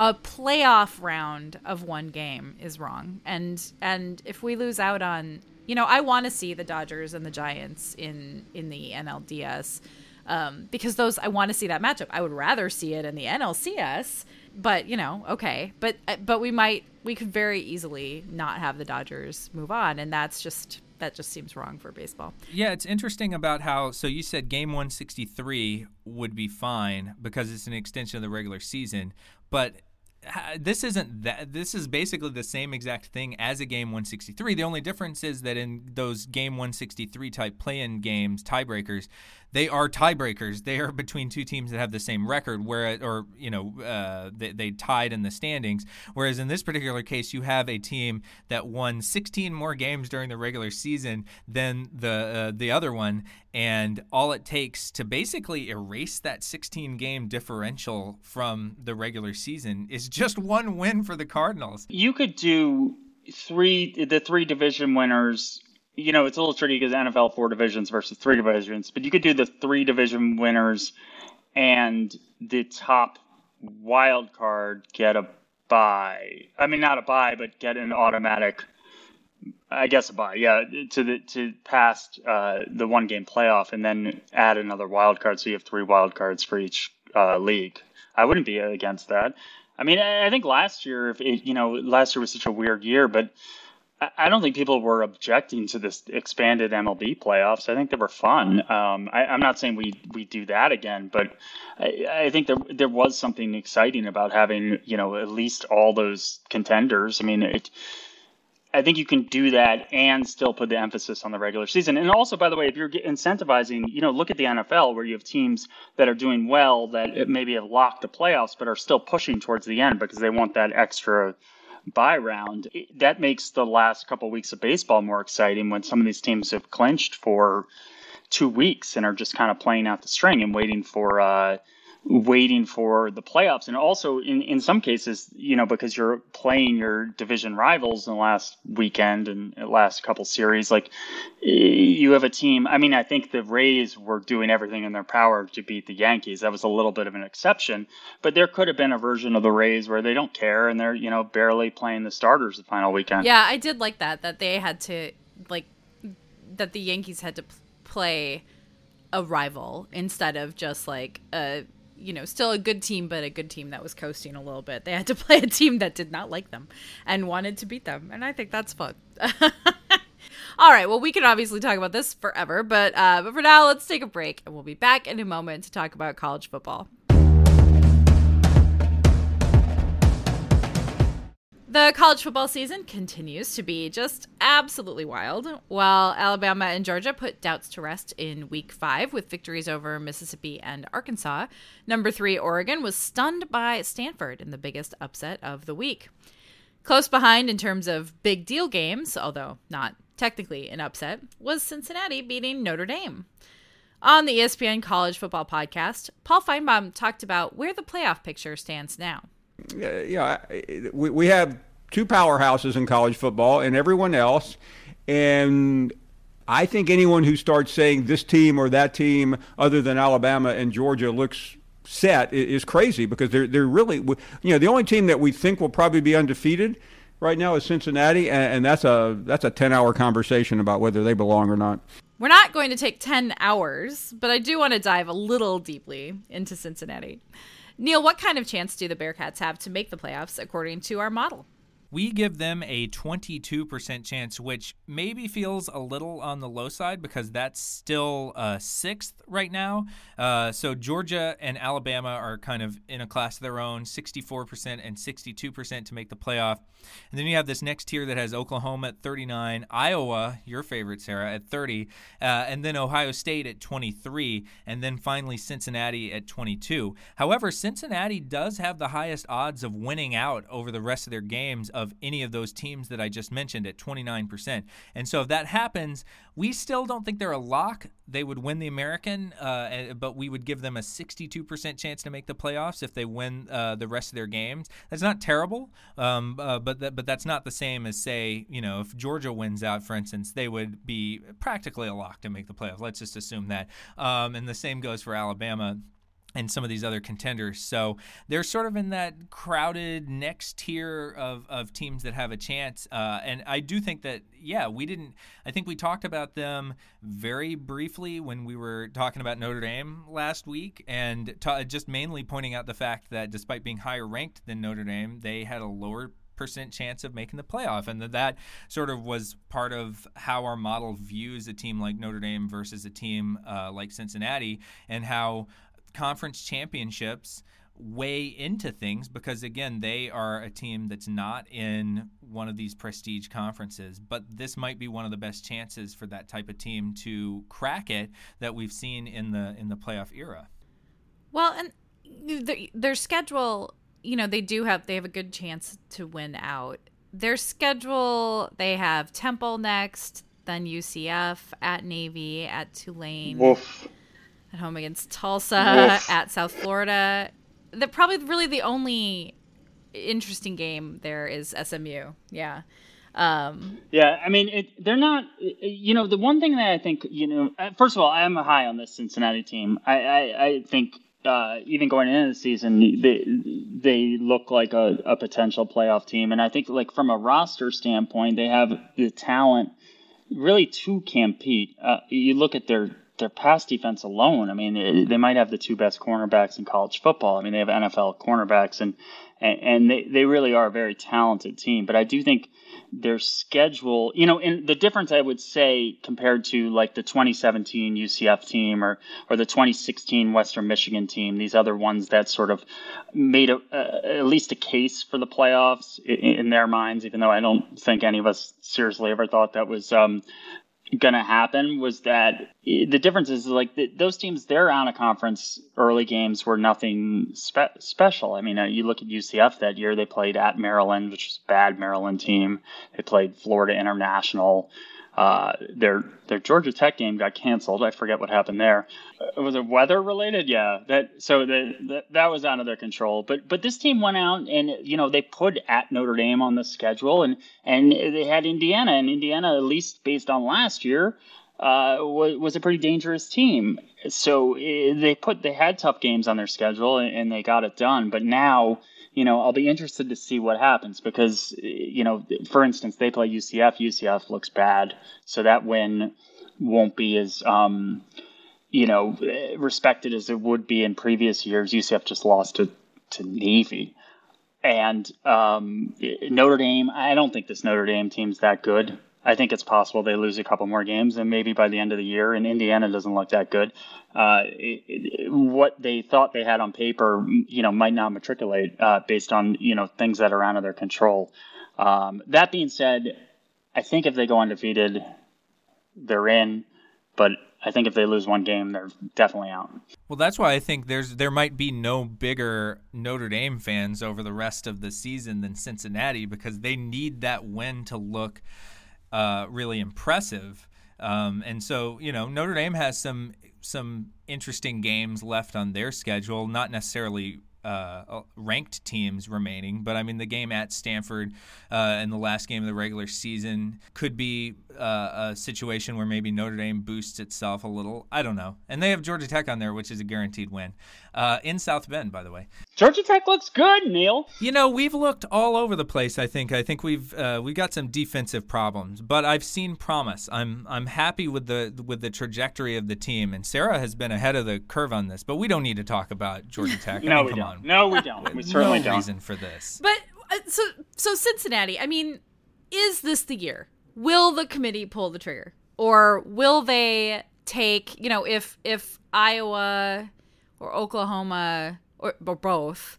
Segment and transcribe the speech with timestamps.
[0.00, 3.20] a playoff round of one game is wrong.
[3.24, 7.14] And and if we lose out on, you know, I want to see the Dodgers
[7.14, 9.80] and the Giants in in the NLDS
[10.26, 12.06] um, because those I want to see that matchup.
[12.10, 14.24] I would rather see it in the NLCS,
[14.56, 15.72] but you know, okay.
[15.80, 19.98] But uh, but we might we could very easily not have the Dodgers move on,
[19.98, 22.34] and that's just that just seems wrong for baseball.
[22.52, 27.66] Yeah, it's interesting about how so you said game 163 would be fine because it's
[27.66, 29.12] an extension of the regular season,
[29.50, 29.76] but
[30.58, 34.64] this isn't that this is basically the same exact thing as a game 163 the
[34.64, 39.06] only difference is that in those game 163 type play-in games tiebreakers
[39.52, 43.26] they are tiebreakers they are between two teams that have the same record where or
[43.36, 47.42] you know uh, they, they tied in the standings whereas in this particular case you
[47.42, 52.52] have a team that won 16 more games during the regular season than the uh,
[52.54, 53.24] the other one
[53.54, 59.86] and all it takes to basically erase that 16 game differential from the regular season
[59.90, 61.86] is just one win for the Cardinals.
[61.88, 62.96] You could do
[63.32, 65.60] three the three division winners.
[65.98, 69.10] You know, it's a little tricky because NFL four divisions versus three divisions, but you
[69.10, 70.92] could do the three division winners
[71.56, 73.18] and the top
[73.82, 75.26] wild card get a
[75.68, 76.46] buy.
[76.58, 78.64] I mean, not a buy, but get an automatic
[79.70, 83.84] I guess a bye, yeah, to the to past uh, the one game playoff, and
[83.84, 87.78] then add another wild card, so you have three wild cards for each uh, league.
[88.16, 89.34] I wouldn't be against that.
[89.78, 92.52] I mean, I think last year, if it, you know, last year was such a
[92.52, 93.30] weird year, but
[94.00, 97.68] I don't think people were objecting to this expanded MLB playoffs.
[97.68, 98.60] I think they were fun.
[98.70, 101.36] Um, I, am not saying we we do that again, but
[101.78, 105.94] I, I, think there there was something exciting about having you know at least all
[105.94, 107.20] those contenders.
[107.20, 107.70] I mean, it
[108.72, 111.96] I think you can do that and still put the emphasis on the regular season.
[111.96, 115.04] And also, by the way, if you're incentivizing, you know, look at the NFL where
[115.04, 118.76] you have teams that are doing well that maybe have locked the playoffs but are
[118.76, 121.34] still pushing towards the end because they want that extra
[121.88, 122.68] buy round.
[122.96, 126.20] That makes the last couple of weeks of baseball more exciting when some of these
[126.20, 127.66] teams have clinched for
[128.30, 131.20] two weeks and are just kind of playing out the string and waiting for.
[131.20, 131.58] Uh,
[132.10, 133.68] waiting for the playoffs.
[133.68, 138.14] And also in, in some cases you know because you're playing your division rivals in
[138.14, 140.90] the last weekend and last couple series like
[141.42, 142.66] eh, you have a team.
[142.66, 145.94] I mean i think the rays were doing everything in their power to beat the
[145.94, 146.40] yankees.
[146.40, 147.86] That was a little bit of an exception.
[148.22, 150.80] But there could have been a version of the rays where they don't care and
[150.80, 153.26] they're you know barely playing the starters the final weekend.
[153.26, 155.12] Yeah i did like that that they had to
[155.50, 155.66] like
[156.56, 157.44] that the yankees had to
[157.84, 158.44] play
[159.12, 161.64] a rival instead of just like a
[161.98, 164.62] you know, still a good team, but a good team that was coasting a little
[164.62, 164.84] bit.
[164.84, 166.68] They had to play a team that did not like them
[167.06, 168.10] and wanted to beat them.
[168.12, 168.94] And I think that's fun.
[170.58, 170.88] All right.
[170.88, 174.02] Well, we can obviously talk about this forever, but uh, but for now, let's take
[174.02, 176.88] a break, and we'll be back in a moment to talk about college football.
[181.70, 185.46] The college football season continues to be just absolutely wild.
[185.68, 190.58] While Alabama and Georgia put doubts to rest in week five with victories over Mississippi
[190.62, 191.46] and Arkansas,
[191.86, 196.08] number three Oregon was stunned by Stanford in the biggest upset of the week.
[196.84, 202.22] Close behind in terms of big deal games, although not technically an upset, was Cincinnati
[202.22, 203.26] beating Notre Dame.
[204.00, 208.98] On the ESPN College Football Podcast, Paul Finebaum talked about where the playoff picture stands
[208.98, 209.24] now
[209.76, 210.38] yeah,
[210.92, 211.58] we, we have
[211.90, 214.56] two powerhouses in college football and everyone else.
[215.06, 215.92] And
[216.46, 220.72] I think anyone who starts saying this team or that team, other than Alabama and
[220.72, 225.18] Georgia, looks set is crazy because they're they're really you know the only team that
[225.18, 226.76] we think will probably be undefeated
[227.20, 231.14] right now is Cincinnati, and, that's a that's a ten hour conversation about whether they
[231.14, 231.80] belong or not.
[232.18, 235.58] We're not going to take ten hours, but I do want to dive a little
[235.58, 237.20] deeply into Cincinnati.
[237.80, 240.98] Neil, what kind of chance do the Bearcats have to make the playoffs according to
[240.98, 241.46] our model?
[241.90, 247.00] We give them a 22% chance, which maybe feels a little on the low side
[247.00, 249.86] because that's still uh, sixth right now.
[250.18, 254.80] Uh, so Georgia and Alabama are kind of in a class of their own 64%
[254.84, 256.58] and 62% to make the playoff.
[257.10, 261.00] And then you have this next tier that has Oklahoma at 39, Iowa, your favorite,
[261.00, 261.88] Sarah, at 30,
[262.20, 266.94] uh, and then Ohio State at 23, and then finally Cincinnati at 22.
[267.16, 271.20] However, Cincinnati does have the highest odds of winning out over the rest of their
[271.20, 274.64] games of any of those teams that I just mentioned at 29%.
[274.94, 277.86] And so if that happens, we still don't think they're a lock.
[278.06, 282.10] They would win the American, uh, but we would give them a 62% chance to
[282.10, 284.68] make the playoffs if they win uh, the rest of their games.
[284.90, 288.60] That's not terrible, um, uh, but th- but that's not the same as say you
[288.60, 292.46] know if Georgia wins out, for instance, they would be practically a lock to make
[292.46, 292.80] the playoffs.
[292.80, 295.78] Let's just assume that, um, and the same goes for Alabama
[296.34, 297.58] and some of these other contenders.
[297.60, 297.96] So
[298.28, 302.86] they're sort of in that crowded next tier of, of teams that have a chance.
[302.92, 305.14] Uh, and I do think that, yeah, we didn't,
[305.46, 310.04] I think we talked about them very briefly when we were talking about Notre Dame
[310.08, 314.44] last week and ta- just mainly pointing out the fact that despite being higher ranked
[314.46, 318.12] than Notre Dame, they had a lower percent chance of making the playoff and that
[318.12, 318.38] that
[318.68, 322.84] sort of was part of how our model views a team like Notre Dame versus
[322.84, 325.48] a team uh, like Cincinnati and how
[325.94, 327.42] conference championships
[327.78, 332.74] weigh into things because again they are a team that's not in one of these
[332.74, 333.98] prestige conferences.
[333.98, 337.44] But this might be one of the best chances for that type of team to
[337.48, 340.48] crack it that we've seen in the in the playoff era.
[341.32, 341.72] Well and
[342.46, 346.34] the, their schedule you know they do have they have a good chance to win
[346.34, 346.80] out.
[347.12, 353.38] Their schedule they have temple next then ucf at navy at tulane.
[353.38, 353.88] Woof
[354.52, 355.56] at home against Tulsa,
[355.96, 356.10] Oof.
[356.10, 357.30] at South Florida.
[357.70, 359.34] The probably really the only
[359.92, 362.12] interesting game there is SMU.
[362.30, 362.62] Yeah.
[363.14, 365.24] Um, yeah, I mean, it, they're not.
[365.38, 368.22] You know, the one thing that I think, you know, uh, first of all, I
[368.22, 369.80] am high on this Cincinnati team.
[369.84, 374.98] I, I, I think uh, even going into the season, they they look like a,
[375.04, 379.10] a potential playoff team, and I think like from a roster standpoint, they have the
[379.10, 379.70] talent
[380.30, 381.76] really to compete.
[381.82, 385.50] Uh, you look at their their pass defense alone, I mean, it, they might have
[385.50, 387.38] the two best cornerbacks in college football.
[387.38, 388.94] I mean, they have NFL cornerbacks, and
[389.40, 391.86] and, and they, they really are a very talented team.
[391.86, 392.48] But I do think
[392.92, 397.96] their schedule, you know, and the difference I would say compared to like the 2017
[397.96, 402.64] UCF team or or the 2016 Western Michigan team, these other ones that sort of
[403.12, 407.30] made a, at least a case for the playoffs in, in, their minds, even though
[407.30, 410.22] I don't think any of us seriously ever thought that was um,
[410.96, 414.92] going to happen was that the difference is like the, those teams they're on a
[414.92, 418.34] conference early games were nothing spe- special.
[418.34, 421.40] I mean, uh, you look at UCF that year; they played at Maryland, which was
[421.44, 422.60] a bad Maryland team.
[422.96, 424.70] They played Florida International.
[425.18, 427.82] Uh, their their Georgia Tech game got canceled.
[427.82, 428.86] I forget what happened there.
[429.20, 430.48] Uh, was it weather related?
[430.48, 433.24] Yeah, that so the, that was out of their control.
[433.24, 436.54] But but this team went out and you know they put at Notre Dame on
[436.54, 441.16] the schedule and and they had Indiana and Indiana at least based on last year
[441.58, 443.80] uh, was was a pretty dangerous team.
[444.08, 447.64] So eh, they put they had tough games on their schedule and, and they got
[447.64, 448.10] it done.
[448.10, 448.78] But now
[449.18, 453.10] you know, I'll be interested to see what happens because, you know, for instance, they
[453.10, 453.78] play UCF.
[453.78, 456.12] UCF looks bad, so that win
[456.60, 458.04] won't be as, um,
[458.70, 459.18] you know,
[459.58, 461.72] respected as it would be in previous years.
[461.72, 462.70] UCF just lost to
[463.10, 463.96] to Navy,
[464.62, 465.96] and um,
[466.30, 466.88] Notre Dame.
[466.88, 468.98] I don't think this Notre Dame team's that good.
[469.28, 471.92] I think it's possible they lose a couple more games, and maybe by the end
[471.92, 473.74] of the year, and Indiana doesn't look that good.
[474.14, 478.80] Uh, it, it, what they thought they had on paper, you know, might not matriculate
[478.80, 481.30] uh, based on you know things that are out of their control.
[481.78, 483.18] Um, that being said,
[483.76, 485.04] I think if they go undefeated,
[485.94, 486.64] they're in.
[487.14, 489.70] But I think if they lose one game, they're definitely out.
[490.08, 494.22] Well, that's why I think there's there might be no bigger Notre Dame fans over
[494.22, 498.40] the rest of the season than Cincinnati because they need that win to look
[499.12, 500.68] uh, really impressive.
[501.00, 505.90] Um, and so, you know, Notre Dame has some some interesting games left on their
[505.92, 509.82] schedule, not necessarily uh, uh, ranked teams remaining.
[509.82, 511.32] But I mean, the game at Stanford
[511.70, 516.06] uh, in the last game of the regular season could be uh, a situation where
[516.06, 518.06] maybe Notre Dame boosts itself a little.
[518.12, 518.56] I don't know.
[518.68, 520.72] And they have Georgia Tech on there, which is a guaranteed win
[521.14, 522.48] uh, in South Bend, by the way.
[522.76, 524.28] Georgia Tech looks good, Neil.
[524.40, 526.18] You know, we've looked all over the place.
[526.18, 526.52] I think.
[526.52, 530.28] I think we've uh, we got some defensive problems, but I've seen promise.
[530.30, 534.12] I'm I'm happy with the with the trajectory of the team, and Sarah has been
[534.12, 535.22] ahead of the curve on this.
[535.22, 537.02] But we don't need to talk about Georgia Tech.
[537.02, 537.46] no, I mean, we don't.
[537.48, 537.62] On.
[537.62, 538.34] No, we don't.
[538.34, 538.96] We certainly no don't.
[538.96, 539.80] reason for this.
[539.82, 539.98] But
[540.30, 540.62] uh, so
[540.96, 541.78] so Cincinnati.
[541.78, 542.20] I mean,
[542.70, 543.68] is this the year?
[543.96, 548.00] Will the committee pull the trigger, or will they take?
[548.00, 550.10] You know, if if Iowa
[550.60, 552.98] or Oklahoma or, or both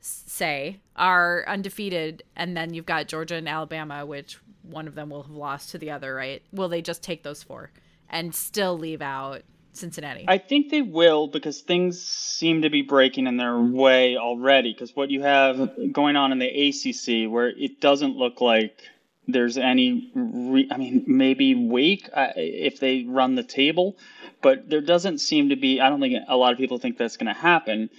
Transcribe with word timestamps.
say 0.00 0.80
are 0.96 1.44
undefeated, 1.46 2.24
and 2.36 2.56
then 2.56 2.74
you've 2.74 2.86
got 2.86 3.08
Georgia 3.08 3.36
and 3.36 3.48
Alabama, 3.48 4.04
which 4.04 4.38
one 4.62 4.88
of 4.88 4.94
them 4.94 5.10
will 5.10 5.22
have 5.22 5.32
lost 5.32 5.70
to 5.70 5.78
the 5.78 5.90
other, 5.90 6.14
right? 6.14 6.42
Will 6.52 6.68
they 6.68 6.82
just 6.82 7.02
take 7.02 7.22
those 7.22 7.42
four 7.42 7.70
and 8.08 8.34
still 8.34 8.76
leave 8.76 9.02
out 9.02 9.42
Cincinnati? 9.72 10.24
I 10.28 10.38
think 10.38 10.70
they 10.70 10.82
will 10.82 11.28
because 11.28 11.60
things 11.60 12.00
seem 12.02 12.62
to 12.62 12.70
be 12.70 12.82
breaking 12.82 13.26
in 13.26 13.36
their 13.36 13.58
way 13.58 14.16
already. 14.16 14.72
Because 14.72 14.94
what 14.94 15.10
you 15.10 15.22
have 15.22 15.70
going 15.92 16.16
on 16.16 16.32
in 16.32 16.38
the 16.38 16.68
ACC, 16.68 17.30
where 17.30 17.48
it 17.48 17.80
doesn't 17.80 18.16
look 18.16 18.40
like 18.40 18.82
there's 19.28 19.56
any, 19.56 20.10
re- 20.14 20.68
I 20.70 20.76
mean, 20.76 21.04
maybe 21.06 21.54
Wake 21.54 22.08
uh, 22.12 22.28
if 22.36 22.80
they 22.80 23.04
run 23.04 23.34
the 23.34 23.42
table, 23.42 23.96
but 24.42 24.68
there 24.68 24.80
doesn't 24.80 25.18
seem 25.18 25.50
to 25.50 25.56
be. 25.56 25.80
I 25.80 25.88
don't 25.88 26.00
think 26.00 26.24
a 26.28 26.36
lot 26.36 26.52
of 26.52 26.58
people 26.58 26.78
think 26.78 26.98
that's 26.98 27.16
going 27.16 27.32
to 27.32 27.40
happen 27.40 27.90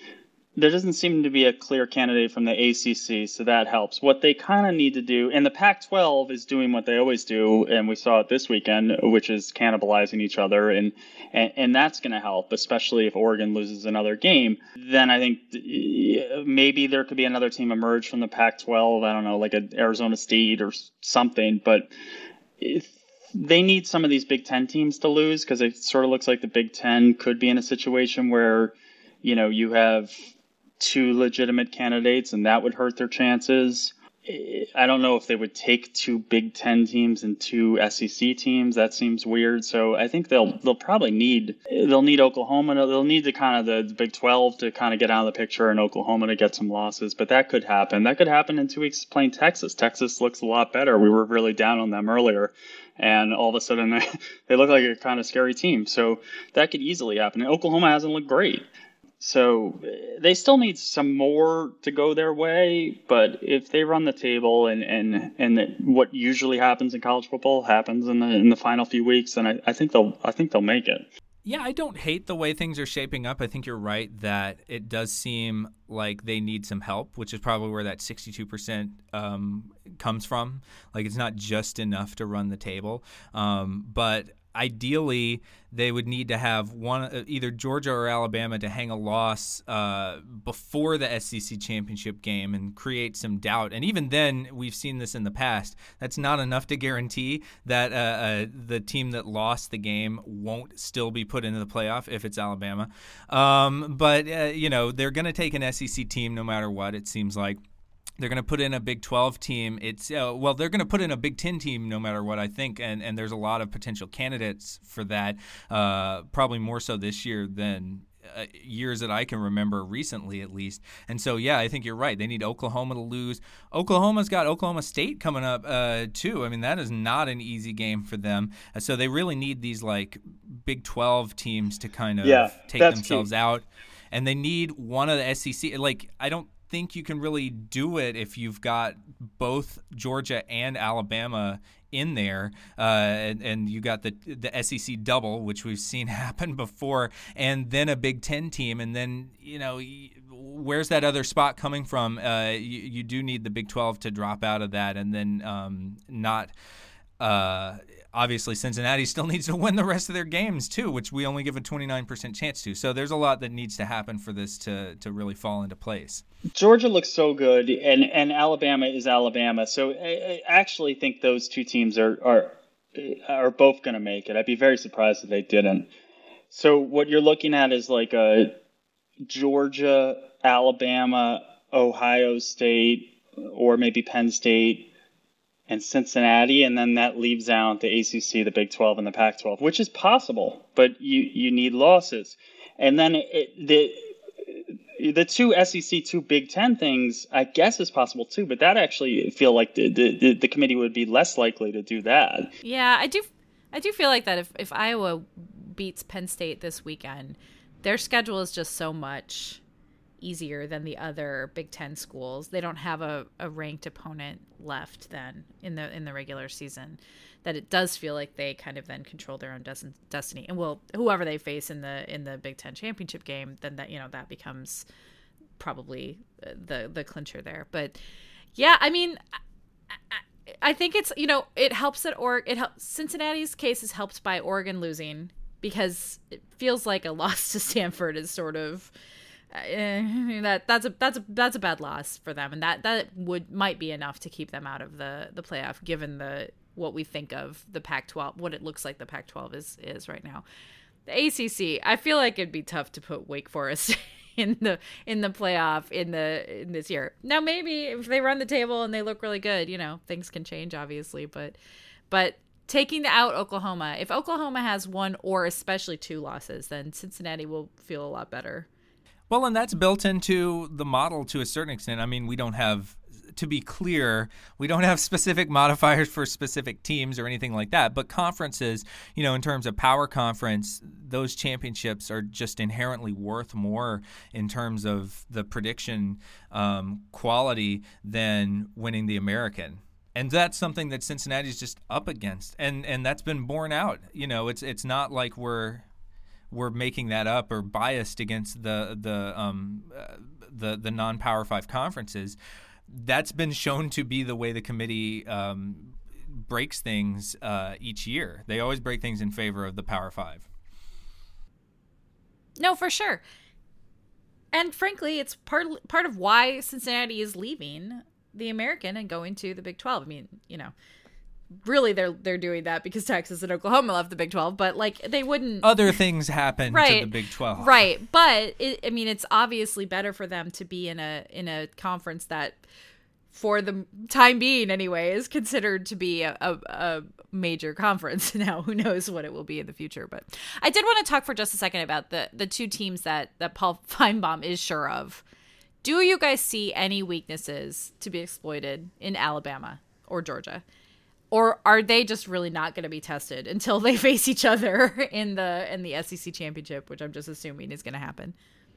there 0.56 0.70
doesn't 0.70 0.94
seem 0.94 1.24
to 1.24 1.32
be 1.32 1.46
a 1.46 1.54
clear 1.54 1.88
candidate 1.88 2.32
from 2.32 2.46
the 2.46 2.52
ACC, 2.52 3.28
so 3.28 3.44
that 3.46 3.68
helps. 3.68 4.02
What 4.04 4.22
they 4.22 4.36
kind 4.36 4.68
of 4.68 4.76
need 4.76 4.94
to 4.94 5.02
do, 5.02 5.32
and 5.32 5.44
the 5.44 5.50
Pac 5.50 5.88
12 5.88 6.30
is 6.30 6.46
doing 6.46 6.72
what 6.72 6.86
they 6.86 6.98
always 6.98 7.26
do, 7.26 7.66
and 7.66 7.88
we 7.88 7.96
saw 7.96 8.20
it 8.20 8.30
this 8.30 8.48
weekend, 8.48 8.92
which 9.02 9.32
is 9.32 9.52
cannibalizing 9.52 10.22
each 10.22 10.38
other, 10.38 10.70
and, 10.70 10.92
and, 11.32 11.54
and 11.56 11.76
that's 11.76 12.02
going 12.02 12.12
to 12.12 12.20
help, 12.20 12.54
especially 12.54 13.08
if 13.08 13.16
Oregon 13.16 13.56
loses 13.56 13.86
another 13.86 14.16
game. 14.16 14.58
Then 14.76 15.10
I 15.10 15.18
think 15.18 15.40
maybe 16.46 16.86
there 16.86 17.04
could 17.04 17.18
be 17.18 17.26
another 17.26 17.50
team 17.50 17.72
emerge 17.72 18.08
from 18.08 18.20
the 18.20 18.28
Pac 18.28 18.60
12. 18.60 19.04
I 19.04 19.12
don't 19.12 19.24
know, 19.24 19.40
like 19.40 19.56
an 19.56 19.72
Arizona 19.76 20.18
State 20.18 20.62
or 20.62 20.72
something, 21.02 21.62
but. 21.64 21.90
they 23.36 23.64
need 23.64 23.88
some 23.88 24.04
of 24.04 24.12
these 24.12 24.26
Big 24.26 24.46
Ten 24.46 24.68
teams 24.68 25.00
to 25.00 25.08
lose 25.08 25.44
because 25.44 25.60
it 25.60 25.76
sort 25.76 26.06
of 26.06 26.12
looks 26.12 26.28
like 26.28 26.42
the 26.42 26.48
Big 26.48 26.72
Ten 26.72 27.16
could 27.16 27.40
be 27.40 27.50
in 27.50 27.58
a 27.58 27.64
situation 27.64 28.30
where, 28.30 28.74
you 29.24 29.36
know, 29.36 29.50
you 29.50 29.74
have 29.74 30.12
two 30.84 31.18
legitimate 31.18 31.72
candidates, 31.72 32.34
and 32.34 32.46
that 32.46 32.62
would 32.62 32.74
hurt 32.74 32.98
their 32.98 33.08
chances. 33.08 33.94
I 34.76 34.88
don't 34.88 35.02
know 35.02 35.18
if 35.18 35.28
they 35.28 35.36
would 35.36 35.54
take 35.54 35.94
two 35.94 36.18
Big 36.18 36.54
Ten 36.54 36.86
teams 36.86 37.24
and 37.24 37.38
two 37.38 37.78
SEC 37.90 38.38
teams. 38.38 38.76
That 38.76 38.94
seems 38.94 39.26
weird. 39.26 39.66
So 39.66 39.96
I 39.96 40.08
think 40.08 40.30
they'll 40.30 40.58
they'll 40.60 40.76
probably 40.76 41.12
need 41.12 41.56
they'll 41.70 42.02
need 42.02 42.22
Oklahoma. 42.22 42.76
They'll 42.76 43.04
need 43.04 43.26
the 43.26 43.34
kind 43.34 43.60
of 43.60 43.88
the, 43.88 43.94
Big 43.94 44.14
Twelve 44.14 44.58
to 44.60 44.72
kind 44.72 44.94
of 44.94 45.00
get 45.00 45.12
out 45.12 45.28
of 45.28 45.34
the 45.34 45.38
picture, 45.38 45.70
and 45.70 45.80
Oklahoma 45.80 46.28
to 46.28 46.38
get 46.38 46.56
some 46.56 46.70
losses. 46.70 47.14
But 47.14 47.30
that 47.30 47.50
could 47.50 47.66
happen. 47.66 48.04
That 48.04 48.18
could 48.18 48.30
happen 48.30 48.60
in 48.60 48.70
two 48.70 48.80
weeks 48.80 49.04
playing 49.04 49.32
Texas. 49.32 49.74
Texas 49.74 50.22
looks 50.22 50.40
a 50.40 50.46
lot 50.46 50.72
better. 50.72 50.98
We 50.98 51.10
were 51.10 51.26
really 51.26 51.54
down 51.54 51.80
on 51.80 51.90
them 51.90 52.10
earlier, 52.10 52.54
and 52.98 53.34
all 53.34 53.50
of 53.50 53.56
a 53.56 53.62
sudden 53.62 53.90
they, 53.90 54.08
they 54.48 54.56
look 54.56 54.70
like 54.70 54.86
a 54.86 54.96
kind 54.96 55.20
of 55.20 55.26
scary 55.26 55.54
team. 55.54 55.86
So 55.86 56.22
that 56.54 56.72
could 56.72 56.82
easily 56.82 57.18
happen. 57.18 57.42
And 57.42 57.50
Oklahoma 57.50 57.90
hasn't 57.90 58.14
looked 58.14 58.28
great. 58.28 58.64
So 59.26 59.80
they 60.20 60.34
still 60.34 60.58
need 60.58 60.78
some 60.78 61.16
more 61.16 61.72
to 61.84 61.92
go 61.92 62.14
their 62.14 62.34
way, 62.34 63.02
but 63.08 63.40
if 63.42 63.72
they 63.72 63.86
run 63.86 64.04
the 64.04 64.12
table 64.12 64.68
and 64.68 64.84
and 64.84 65.32
and 65.38 65.78
what 65.80 66.14
usually 66.14 66.58
happens 66.58 66.94
in 66.94 67.00
college 67.00 67.30
football 67.30 67.64
happens 67.64 68.10
in 68.10 68.20
the 68.20 68.28
in 68.28 68.50
the 68.50 68.58
final 68.58 68.84
few 68.84 69.06
weeks, 69.06 69.36
then 69.36 69.48
I, 69.48 69.60
I 69.66 69.72
think 69.72 69.94
they'll 69.94 70.18
I 70.26 70.32
think 70.34 70.52
they'll 70.52 70.62
make 70.62 70.90
it. 70.90 71.08
Yeah, 71.46 71.62
I 71.62 71.72
don't 71.72 71.96
hate 71.96 72.28
the 72.28 72.36
way 72.36 72.54
things 72.54 72.78
are 72.80 72.86
shaping 72.86 73.26
up. 73.26 73.40
I 73.40 73.48
think 73.48 73.66
you're 73.66 73.78
right 73.78 74.10
that 74.20 74.60
it 74.68 74.90
does 74.90 75.14
seem 75.14 75.70
like 75.88 76.26
they 76.26 76.42
need 76.42 76.66
some 76.66 76.82
help, 76.82 77.18
which 77.18 77.34
is 77.34 77.40
probably 77.40 77.70
where 77.70 77.84
that 77.86 78.00
62% 78.00 78.92
um, 79.14 79.72
comes 80.00 80.26
from. 80.26 80.62
Like 80.94 81.06
it's 81.06 81.18
not 81.18 81.36
just 81.36 81.80
enough 81.80 82.16
to 82.18 82.26
run 82.26 82.50
the 82.50 82.58
table. 82.58 83.06
Um, 83.34 83.86
but 83.92 84.32
ideally 84.56 85.42
they 85.76 85.92
would 85.92 86.08
need 86.08 86.28
to 86.28 86.38
have 86.38 86.72
one 86.72 87.04
uh, 87.04 87.24
either 87.26 87.50
Georgia 87.50 87.92
or 87.92 88.08
Alabama 88.08 88.60
to 88.60 88.70
hang 88.70 88.92
a 88.92 88.96
loss 88.96 89.64
uh, 89.68 90.20
before 90.44 90.98
the 90.98 91.20
SEC 91.20 91.60
championship 91.60 92.22
game 92.22 92.54
and 92.54 92.76
create 92.76 93.18
some 93.18 93.38
doubt. 93.38 93.74
And 93.74 93.84
even 93.84 94.10
then, 94.10 94.50
we've 94.54 94.76
seen 94.76 95.00
this 95.00 95.16
in 95.16 95.24
the 95.24 95.32
past. 95.32 95.76
That's 96.00 96.18
not 96.18 96.40
enough 96.40 96.68
to 96.68 96.78
guarantee 96.78 97.44
that 97.66 97.92
uh, 97.92 97.96
uh, 97.96 98.46
the 98.68 98.80
team 98.80 99.12
that 99.12 99.26
lost 99.26 99.72
the 99.72 99.80
game 99.80 100.20
won't 100.26 100.80
still 100.80 101.10
be 101.10 101.26
put 101.26 101.44
into 101.44 101.60
the 101.60 101.66
playoff 101.66 102.08
if 102.08 102.24
it's 102.24 102.38
Alabama. 102.38 102.90
Um, 103.30 103.96
but 103.98 104.28
uh, 104.28 104.52
you 104.54 104.70
know 104.70 104.92
they're 104.92 105.12
going 105.12 105.26
to 105.26 105.34
take 105.34 105.54
an 105.56 105.74
SEC 105.74 106.08
team 106.08 106.36
no 106.36 106.44
matter 106.44 106.70
what. 106.70 106.94
It 106.94 107.08
seems 107.08 107.36
like. 107.36 107.58
They're 108.20 108.30
going 108.30 108.38
to 108.38 108.44
put 108.44 108.62
in 108.62 108.74
a 108.74 108.80
Big 108.80 109.02
12 109.02 109.40
team. 109.40 109.80
It's 109.82 110.12
uh, 110.12 110.34
well, 110.36 110.54
they're 110.54 110.70
going 110.70 110.80
to 110.80 110.86
put 110.86 111.02
in 111.02 111.12
a 111.12 111.18
Big 111.18 111.38
10 111.38 111.60
team 111.60 111.90
no 111.90 112.00
matter 112.00 112.24
what 112.24 112.40
I 112.40 112.48
think, 112.48 112.80
and 112.80 113.02
and 113.02 113.18
there's 113.18 113.32
a 113.32 113.38
lot 113.38 113.62
of 113.62 113.72
potential 113.72 114.08
candidates 114.08 114.80
for 114.84 115.04
that. 115.06 115.36
Uh, 115.70 116.24
probably 116.32 116.60
more 116.60 116.80
so 116.80 116.96
this 116.96 117.26
year 117.26 117.48
than 117.48 118.02
uh, 118.36 118.46
years 118.54 119.00
that 119.02 119.12
I 119.12 119.26
can 119.26 119.40
remember 119.40 119.84
recently, 119.84 120.42
at 120.42 120.54
least. 120.54 120.82
And 121.08 121.20
so, 121.20 121.36
yeah, 121.38 121.60
I 121.60 121.68
think 121.68 121.86
you're 121.86 121.96
right. 121.96 122.18
They 122.18 122.28
need 122.28 122.44
Oklahoma 122.44 122.96
to 122.96 123.02
lose. 123.02 123.42
Oklahoma's 123.74 124.30
got 124.30 124.48
Oklahoma 124.48 124.82
State 124.82 125.20
coming 125.20 125.44
up 125.44 125.64
uh, 125.68 126.08
too. 126.14 126.46
I 126.46 126.50
mean, 126.50 126.62
that 126.62 126.80
is 126.80 126.90
not 126.90 127.30
an 127.30 127.42
easy 127.42 127.74
game 127.74 128.04
for 128.04 128.18
them. 128.18 128.52
Uh, 128.76 128.80
so 128.80 128.96
they 128.96 129.08
really 129.08 129.36
need 129.36 129.62
these 129.62 129.84
like 129.84 130.18
Big 130.66 130.84
12 130.84 131.36
teams 131.36 131.78
to 131.80 131.90
kind 131.90 132.20
of 132.20 132.26
yeah, 132.26 132.50
take 132.68 132.82
themselves 132.82 133.32
key. 133.32 133.36
out. 133.36 133.64
And 134.12 134.28
they 134.28 134.36
need 134.36 134.72
one 134.72 135.10
of 135.10 135.18
the 135.18 135.34
SEC. 135.34 135.78
Like, 135.78 136.10
I 136.20 136.30
don't 136.30 136.48
think 136.74 136.96
you 136.96 137.04
can 137.04 137.20
really 137.20 137.52
do 137.52 138.00
it 138.00 138.16
if 138.16 138.36
you've 138.36 138.60
got 138.60 138.96
both 139.38 139.78
Georgia 139.94 140.44
and 140.50 140.76
Alabama 140.76 141.60
in 141.92 142.16
there, 142.16 142.52
uh, 142.80 142.82
and, 142.82 143.44
and, 143.44 143.70
you 143.70 143.80
got 143.80 144.02
the 144.02 144.16
the 144.26 144.64
SEC 144.64 145.04
double, 145.04 145.44
which 145.44 145.64
we've 145.64 145.78
seen 145.78 146.08
happen 146.24 146.56
before, 146.56 147.12
and 147.36 147.70
then 147.70 147.90
a 147.90 147.96
Big 147.96 148.24
Ten 148.24 148.50
team, 148.50 148.80
and 148.80 148.96
then 148.96 149.30
you 149.40 149.60
know 149.60 149.80
where's 150.32 150.88
that 150.88 151.04
other 151.04 151.24
spot 151.24 151.58
coming 151.58 151.86
from? 151.86 152.18
Uh, 152.18 152.50
you, 152.50 152.80
you, 152.80 153.04
do 153.04 153.22
need 153.22 153.44
the 153.44 153.52
Big 153.52 153.70
Twelve 153.70 154.00
to 154.00 154.10
drop 154.10 154.44
out 154.44 154.64
of 154.64 154.72
that, 154.72 154.98
and 154.98 155.14
then 155.14 155.44
um, 155.46 155.98
not. 156.10 156.50
Uh, 157.20 157.78
obviously 158.14 158.56
Cincinnati 158.56 159.06
still 159.06 159.28
needs 159.34 159.48
to 159.48 159.56
win 159.56 159.76
the 159.76 159.86
rest 159.86 160.10
of 160.10 160.16
their 160.16 160.24
games 160.24 160.70
too, 160.70 160.92
which 160.92 161.12
we 161.12 161.26
only 161.26 161.44
give 161.44 161.58
a 161.58 161.62
29% 161.62 162.36
chance 162.36 162.62
to. 162.64 162.76
So 162.76 162.94
there's 162.94 163.12
a 163.12 163.16
lot 163.16 163.40
that 163.42 163.52
needs 163.52 163.78
to 163.78 163.86
happen 163.86 164.20
for 164.20 164.34
this 164.34 164.58
to 164.60 164.96
to 164.96 165.12
really 165.12 165.34
fall 165.34 165.64
into 165.64 165.76
place. 165.76 166.24
Georgia 166.54 166.88
looks 166.88 167.10
so 167.10 167.34
good, 167.34 167.70
and 167.70 168.04
and 168.04 168.32
Alabama 168.32 168.88
is 168.88 169.08
Alabama. 169.08 169.66
So 169.68 169.92
I, 169.92 169.96
I 169.96 170.42
actually 170.48 170.96
think 170.96 171.22
those 171.22 171.48
two 171.48 171.64
teams 171.64 171.98
are 171.98 172.20
are 172.24 172.52
are 173.28 173.52
both 173.52 173.82
going 173.82 173.96
to 173.96 174.00
make 174.00 174.30
it. 174.30 174.36
I'd 174.36 174.46
be 174.46 174.56
very 174.56 174.78
surprised 174.78 175.24
if 175.24 175.30
they 175.30 175.42
didn't. 175.42 175.88
So 176.50 176.78
what 176.78 177.10
you're 177.10 177.22
looking 177.22 177.56
at 177.56 177.74
is 177.74 177.90
like 177.90 178.14
a 178.14 178.54
Georgia, 179.26 180.16
Alabama, 180.44 181.42
Ohio 181.72 182.38
State, 182.38 183.24
or 183.52 183.78
maybe 183.78 184.04
Penn 184.04 184.30
State 184.30 184.93
and 185.74 185.84
Cincinnati, 185.84 186.64
and 186.64 186.78
then 186.78 186.94
that 186.94 187.18
leaves 187.18 187.50
out 187.50 187.82
the 187.82 188.00
ACC, 188.00 188.46
the 188.46 188.52
Big 188.52 188.72
12, 188.72 189.00
and 189.00 189.08
the 189.08 189.12
Pac 189.12 189.40
12, 189.40 189.60
which 189.60 189.80
is 189.80 189.90
possible, 189.90 190.66
but 190.76 191.02
you, 191.02 191.22
you 191.22 191.52
need 191.52 191.74
losses. 191.74 192.38
And 192.80 192.98
then 192.98 193.16
it, 193.16 193.68
the 193.68 193.94
the 195.12 195.26
two 195.26 195.54
SEC, 195.66 196.06
two 196.06 196.22
Big 196.22 196.50
Ten 196.50 196.78
things, 196.78 197.28
I 197.32 197.44
guess 197.44 197.80
is 197.80 197.92
possible 197.92 198.26
too, 198.26 198.46
but 198.46 198.60
that 198.60 198.78
actually 198.78 199.30
feel 199.32 199.54
like 199.54 199.76
the, 199.76 199.90
the, 199.90 200.34
the 200.36 200.48
committee 200.48 200.76
would 200.76 200.94
be 200.94 201.06
less 201.06 201.38
likely 201.38 201.74
to 201.74 201.82
do 201.82 202.04
that. 202.04 202.54
Yeah, 202.62 202.96
I 202.98 203.08
do. 203.08 203.22
I 203.74 203.80
do 203.80 203.92
feel 203.92 204.08
like 204.08 204.26
that 204.26 204.38
if, 204.38 204.52
if 204.58 204.72
Iowa 204.72 205.24
beats 205.76 206.04
Penn 206.04 206.28
State 206.28 206.62
this 206.62 206.86
weekend, 206.86 207.38
their 207.82 207.98
schedule 207.98 208.40
is 208.40 208.52
just 208.52 208.76
so 208.76 208.94
much 208.94 209.63
easier 210.24 210.68
than 210.68 210.84
the 210.84 210.98
other 210.98 211.52
Big 211.54 211.72
Ten 211.72 211.96
schools. 211.96 212.48
They 212.50 212.62
don't 212.62 212.78
have 212.78 213.02
a, 213.02 213.26
a 213.40 213.50
ranked 213.50 213.86
opponent 213.86 214.42
left 214.60 215.10
then 215.10 215.44
in 215.62 215.76
the 215.76 215.96
in 215.96 216.06
the 216.06 216.14
regular 216.14 216.50
season. 216.50 217.00
That 217.44 217.56
it 217.56 217.70
does 217.70 217.98
feel 217.98 218.14
like 218.14 218.36
they 218.36 218.54
kind 218.54 218.78
of 218.78 218.88
then 218.88 219.04
control 219.04 219.38
their 219.38 219.52
own 219.52 219.64
des- 219.64 219.94
destiny. 220.10 220.46
And 220.48 220.58
well, 220.58 220.82
whoever 220.96 221.26
they 221.26 221.38
face 221.38 221.70
in 221.70 221.82
the 221.82 222.12
in 222.14 222.24
the 222.24 222.38
Big 222.38 222.58
Ten 222.58 222.74
championship 222.74 223.24
game, 223.24 223.58
then 223.62 223.76
that 223.76 223.90
you 223.90 224.00
know 224.00 224.08
that 224.12 224.30
becomes 224.30 224.86
probably 225.60 226.20
uh, 226.46 226.52
the 226.66 226.90
the 226.92 227.04
clincher 227.04 227.42
there. 227.42 227.68
But 227.72 227.98
yeah, 228.54 228.78
I 228.80 228.90
mean. 228.90 229.18
I, 229.32 229.38
I 230.62 230.74
think 230.74 230.94
it's 230.94 231.14
you 231.16 231.26
know 231.26 231.46
it 231.56 231.72
helps 231.72 232.04
that 232.04 232.18
or 232.18 232.44
it 232.46 232.58
helps 232.58 232.84
Cincinnati's 232.84 233.56
case 233.56 233.82
is 233.82 233.94
helped 233.94 234.24
by 234.24 234.42
Oregon 234.42 234.82
losing 234.82 235.32
because 235.64 236.20
it 236.30 236.44
feels 236.58 236.86
like 236.86 237.06
a 237.06 237.12
loss 237.24 237.54
to 237.54 237.60
Stanford 237.60 238.18
is 238.18 238.30
sort 238.30 238.56
of 238.56 238.92
that 240.42 240.64
that's 240.68 240.86
a 240.86 240.90
that's 240.98 241.18
a 241.18 241.24
that's 241.30 241.56
a 241.56 241.60
bad 241.60 241.80
loss 241.80 242.18
for 242.18 242.34
them, 242.34 242.54
and 242.54 242.64
that 242.64 242.84
that 242.84 243.16
would 243.16 243.52
might 243.52 243.80
be 243.80 243.92
enough 243.92 244.20
to 244.22 244.30
keep 244.30 244.52
them 244.52 244.66
out 244.66 244.82
of 244.82 244.98
the 244.98 245.30
the 245.34 245.44
playoff, 245.44 245.84
given 245.84 246.18
the 246.18 246.50
what 246.76 246.94
we 246.94 247.04
think 247.04 247.32
of 247.34 247.64
the 247.72 247.80
Pac-12, 247.80 248.38
what 248.38 248.54
it 248.54 248.64
looks 248.64 248.84
like 248.84 248.98
the 248.98 249.06
Pac-12 249.06 249.54
is 249.54 249.78
is 249.82 250.10
right 250.10 250.24
now. 250.24 250.44
The 251.06 251.28
ACC, 251.28 251.86
I 251.86 251.98
feel 251.98 252.18
like 252.18 252.40
it'd 252.40 252.52
be 252.52 252.64
tough 252.64 252.92
to 252.94 253.02
put 253.02 253.28
Wake 253.28 253.50
Forest 253.50 253.98
in 254.38 254.58
the 254.62 254.80
in 255.06 255.22
the 255.22 255.30
playoff 255.30 255.92
in 255.92 256.12
the 256.12 256.62
in 256.62 256.72
this 256.72 256.90
year. 256.90 257.14
Now 257.22 257.40
maybe 257.40 257.84
if 257.86 258.08
they 258.08 258.22
run 258.22 258.40
the 258.40 258.46
table 258.46 258.84
and 258.84 258.94
they 258.94 259.02
look 259.02 259.22
really 259.22 259.40
good, 259.40 259.70
you 259.70 259.78
know, 259.78 260.00
things 260.08 260.30
can 260.30 260.44
change 260.44 260.74
obviously, 260.74 261.26
but 261.26 261.58
but 262.10 262.38
taking 262.68 263.06
out 263.06 263.36
Oklahoma, 263.36 263.98
if 264.00 264.10
Oklahoma 264.10 264.62
has 264.62 264.88
one 264.88 265.16
or 265.22 265.46
especially 265.46 265.98
two 265.98 266.22
losses, 266.22 266.68
then 266.68 266.94
Cincinnati 266.94 267.46
will 267.46 267.70
feel 267.76 268.06
a 268.06 268.10
lot 268.10 268.32
better. 268.32 268.68
Well, 269.34 269.48
and 269.48 269.56
that's 269.56 269.74
built 269.74 270.06
into 270.06 270.70
the 270.72 270.86
model 270.86 271.26
to 271.26 271.42
a 271.42 271.46
certain 271.48 271.74
extent. 271.74 272.00
I 272.00 272.06
mean, 272.06 272.28
we 272.28 272.36
don't 272.36 272.54
have 272.54 272.96
to 273.38 273.48
be 273.48 273.62
clear, 273.62 274.30
we 274.60 274.68
don't 274.68 274.84
have 274.84 275.00
specific 275.10 275.50
modifiers 275.50 276.08
for 276.08 276.24
specific 276.28 276.84
teams 276.84 277.18
or 277.18 277.26
anything 277.26 277.52
like 277.52 277.72
that. 277.72 277.96
But 277.96 278.10
conferences, 278.10 278.86
you 279.16 279.24
know, 279.24 279.34
in 279.34 279.42
terms 279.42 279.66
of 279.66 279.76
power 279.76 280.06
conference, 280.06 280.84
those 280.84 281.34
championships 281.34 282.12
are 282.12 282.22
just 282.22 282.60
inherently 282.60 283.12
worth 283.12 283.56
more 283.56 284.04
in 284.36 284.48
terms 284.48 284.86
of 284.86 285.26
the 285.32 285.44
prediction 285.44 286.20
um, 286.52 287.02
quality 287.12 287.82
than 288.04 288.70
winning 288.76 289.08
the 289.08 289.18
American 289.18 289.80
and 290.16 290.30
that's 290.30 290.58
something 290.58 290.90
that 290.90 291.02
Cincinnati's 291.02 291.60
just 291.60 291.80
up 291.90 292.08
against, 292.08 292.56
and 292.60 292.86
and 292.86 293.04
that's 293.04 293.24
been 293.24 293.48
borne 293.48 293.72
out. 293.72 294.00
You 294.14 294.28
know, 294.28 294.48
it's 294.48 294.62
it's 294.62 294.86
not 294.86 295.12
like 295.12 295.38
we're 295.38 295.82
we're 296.54 296.70
making 296.70 297.08
that 297.10 297.28
up 297.28 297.52
or 297.52 297.62
biased 297.62 298.20
against 298.20 298.64
the 298.64 298.98
the 299.00 299.40
um, 299.40 299.84
uh, 299.98 300.16
the 300.52 300.78
the 300.78 300.92
non 300.92 301.18
Power 301.18 301.46
Five 301.46 301.68
conferences 301.68 302.38
that's 302.88 303.32
been 303.32 303.52
shown 303.52 303.90
to 303.92 304.04
be 304.04 304.24
the 304.24 304.36
way 304.36 304.52
the 304.52 304.62
committee 304.62 305.26
um, 305.26 305.94
breaks 306.28 306.82
things 306.82 307.36
uh, 307.42 307.76
each 307.80 308.06
year. 308.06 308.44
They 308.48 308.60
always 308.60 308.80
break 308.80 309.02
things 309.02 309.22
in 309.22 309.32
favor 309.32 309.66
of 309.66 309.76
the 309.76 309.84
Power 309.84 310.12
Five. 310.12 310.48
No, 312.60 312.76
for 312.76 312.90
sure. 312.90 313.22
And 314.52 314.74
frankly, 314.74 315.20
it's 315.20 315.36
part 315.36 315.66
part 315.88 316.06
of 316.06 316.18
why 316.18 316.60
Cincinnati 316.60 317.22
is 317.22 317.36
leaving 317.36 318.04
the 318.34 318.50
American 318.50 318.98
and 318.98 319.10
going 319.10 319.36
to 319.36 319.54
the 319.54 319.62
Big 319.62 319.78
Twelve. 319.78 320.04
I 320.04 320.06
mean, 320.06 320.28
you 320.48 320.58
know, 320.58 320.74
really 321.66 321.94
they're 321.94 322.12
they're 322.12 322.38
doing 322.38 322.64
that 322.64 322.84
because 322.84 323.06
Texas 323.06 323.44
and 323.44 323.52
Oklahoma 323.52 323.94
left 323.94 324.10
the 324.10 324.16
Big 324.16 324.32
12, 324.32 324.58
but 324.58 324.76
like 324.76 325.00
they 325.02 325.24
wouldn't 325.24 325.64
other 325.64 325.92
things 325.92 326.28
happen 326.28 326.74
right, 326.74 327.00
to 327.00 327.06
the 327.06 327.12
Big 327.12 327.30
12. 327.30 327.66
Right. 327.68 328.00
But 328.12 328.56
it, 328.60 328.80
I 328.86 328.90
mean 328.90 329.08
it's 329.08 329.26
obviously 329.32 329.86
better 329.86 330.14
for 330.14 330.28
them 330.28 330.52
to 330.52 330.66
be 330.66 330.90
in 330.90 331.00
a 331.00 331.26
in 331.30 331.48
a 331.48 331.68
conference 331.78 332.26
that 332.26 332.54
for 333.34 333.64
the 333.64 333.84
time 334.10 334.38
being 334.38 334.70
anyway 334.70 335.12
is 335.12 335.28
considered 335.28 335.88
to 335.88 335.96
be 335.96 336.22
a, 336.22 336.38
a, 336.40 336.58
a, 336.68 337.04
major 337.32 337.74
conference 337.74 338.36
now 338.36 338.62
who 338.62 338.76
knows 338.76 339.10
what 339.10 339.26
it 339.26 339.34
will 339.34 339.44
be 339.44 339.60
in 339.60 339.66
the 339.66 339.74
future 339.74 340.08
but 340.08 340.24
i 340.62 340.70
did 340.70 340.86
want 340.86 341.04
to 341.04 341.10
talk 341.10 341.26
for 341.26 341.34
just 341.34 341.52
a 341.52 341.58
second 341.58 341.82
about 341.82 342.12
the 342.12 342.30
the 342.32 342.46
two 342.46 342.68
teams 342.68 343.02
that 343.02 343.32
that 343.40 343.56
paul 343.56 343.82
Finebaum 343.90 344.44
is 344.44 344.60
sure 344.60 344.88
of 344.88 345.24
do 345.82 346.02
you 346.02 346.20
guys 346.20 346.40
see 346.40 346.72
any 346.76 347.02
weaknesses 347.02 347.92
to 348.02 348.12
be 348.12 348.20
exploited 348.20 348.92
in 349.00 349.16
alabama 349.16 349.80
or 350.06 350.22
georgia 350.22 350.64
or 351.34 351.60
are 351.66 351.82
they 351.82 352.04
just 352.04 352.28
really 352.28 352.52
not 352.52 352.76
going 352.76 352.84
to 352.84 352.90
be 352.90 353.02
tested 353.02 353.48
until 353.48 353.80
they 353.80 353.98
face 354.08 354.28
each 354.28 354.46
other 354.46 355.10
in 355.12 355.34
the 355.34 355.74
in 355.74 355.82
the 355.82 356.02
sec 356.04 356.34
championship 356.34 356.90
which 356.90 357.02
i'm 357.02 357.12
just 357.12 357.28
assuming 357.28 357.72
is 357.72 357.82
going 357.82 357.94
to 357.94 358.00
happen 358.00 358.34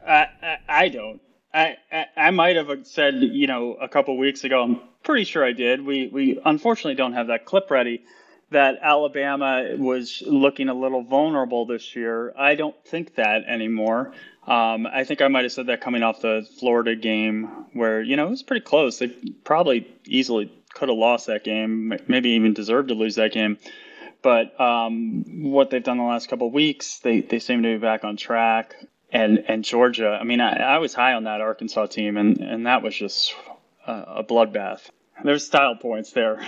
I, 0.06 0.58
I 0.68 0.88
don't 0.88 1.20
I, 1.52 1.76
I, 2.16 2.30
might 2.32 2.56
have 2.56 2.68
said, 2.86 3.14
you 3.14 3.46
know, 3.46 3.74
a 3.80 3.88
couple 3.88 4.16
weeks 4.18 4.44
ago. 4.44 4.62
I'm 4.62 4.80
pretty 5.02 5.24
sure 5.24 5.42
I 5.42 5.52
did. 5.52 5.84
We 5.84 6.08
we 6.08 6.38
unfortunately 6.44 6.96
don't 6.96 7.14
have 7.14 7.28
that 7.28 7.46
clip 7.46 7.70
ready. 7.70 8.04
That 8.50 8.78
Alabama 8.82 9.74
was 9.78 10.22
looking 10.26 10.68
a 10.68 10.74
little 10.74 11.02
vulnerable 11.02 11.64
this 11.64 11.96
year. 11.96 12.34
I 12.36 12.56
don't 12.56 12.76
think 12.84 13.14
that 13.14 13.44
anymore. 13.46 14.12
Um, 14.46 14.86
I 14.86 15.04
think 15.04 15.22
I 15.22 15.28
might 15.28 15.44
have 15.44 15.52
said 15.52 15.66
that 15.66 15.80
coming 15.80 16.02
off 16.02 16.20
the 16.20 16.46
Florida 16.60 16.94
game, 16.94 17.46
where 17.72 18.02
you 18.02 18.16
know 18.16 18.26
it 18.26 18.30
was 18.30 18.42
pretty 18.42 18.64
close. 18.64 18.98
They 18.98 19.08
probably 19.08 19.88
easily 20.04 20.52
could 20.76 20.90
have 20.90 20.98
lost 20.98 21.26
that 21.26 21.42
game, 21.42 21.94
maybe 22.06 22.30
even 22.30 22.52
deserved 22.52 22.88
to 22.88 22.94
lose 22.94 23.14
that 23.14 23.32
game. 23.32 23.58
But 24.22 24.58
um, 24.60 25.50
what 25.50 25.70
they've 25.70 25.82
done 25.82 25.98
the 25.98 26.04
last 26.04 26.28
couple 26.28 26.50
weeks, 26.50 26.98
they 26.98 27.20
they 27.20 27.38
seem 27.38 27.62
to 27.62 27.74
be 27.74 27.78
back 27.78 28.04
on 28.04 28.16
track 28.16 28.74
and 29.10 29.38
and 29.48 29.64
Georgia. 29.64 30.18
I 30.20 30.24
mean, 30.24 30.40
I, 30.40 30.56
I 30.56 30.78
was 30.78 30.94
high 30.94 31.14
on 31.14 31.24
that 31.24 31.40
Arkansas 31.40 31.86
team, 31.86 32.16
and 32.16 32.38
and 32.38 32.66
that 32.66 32.82
was 32.82 32.94
just 32.94 33.34
a, 33.86 33.92
a 33.92 34.24
bloodbath. 34.24 34.90
There's 35.24 35.46
style 35.46 35.76
points 35.76 36.12
there. 36.12 36.40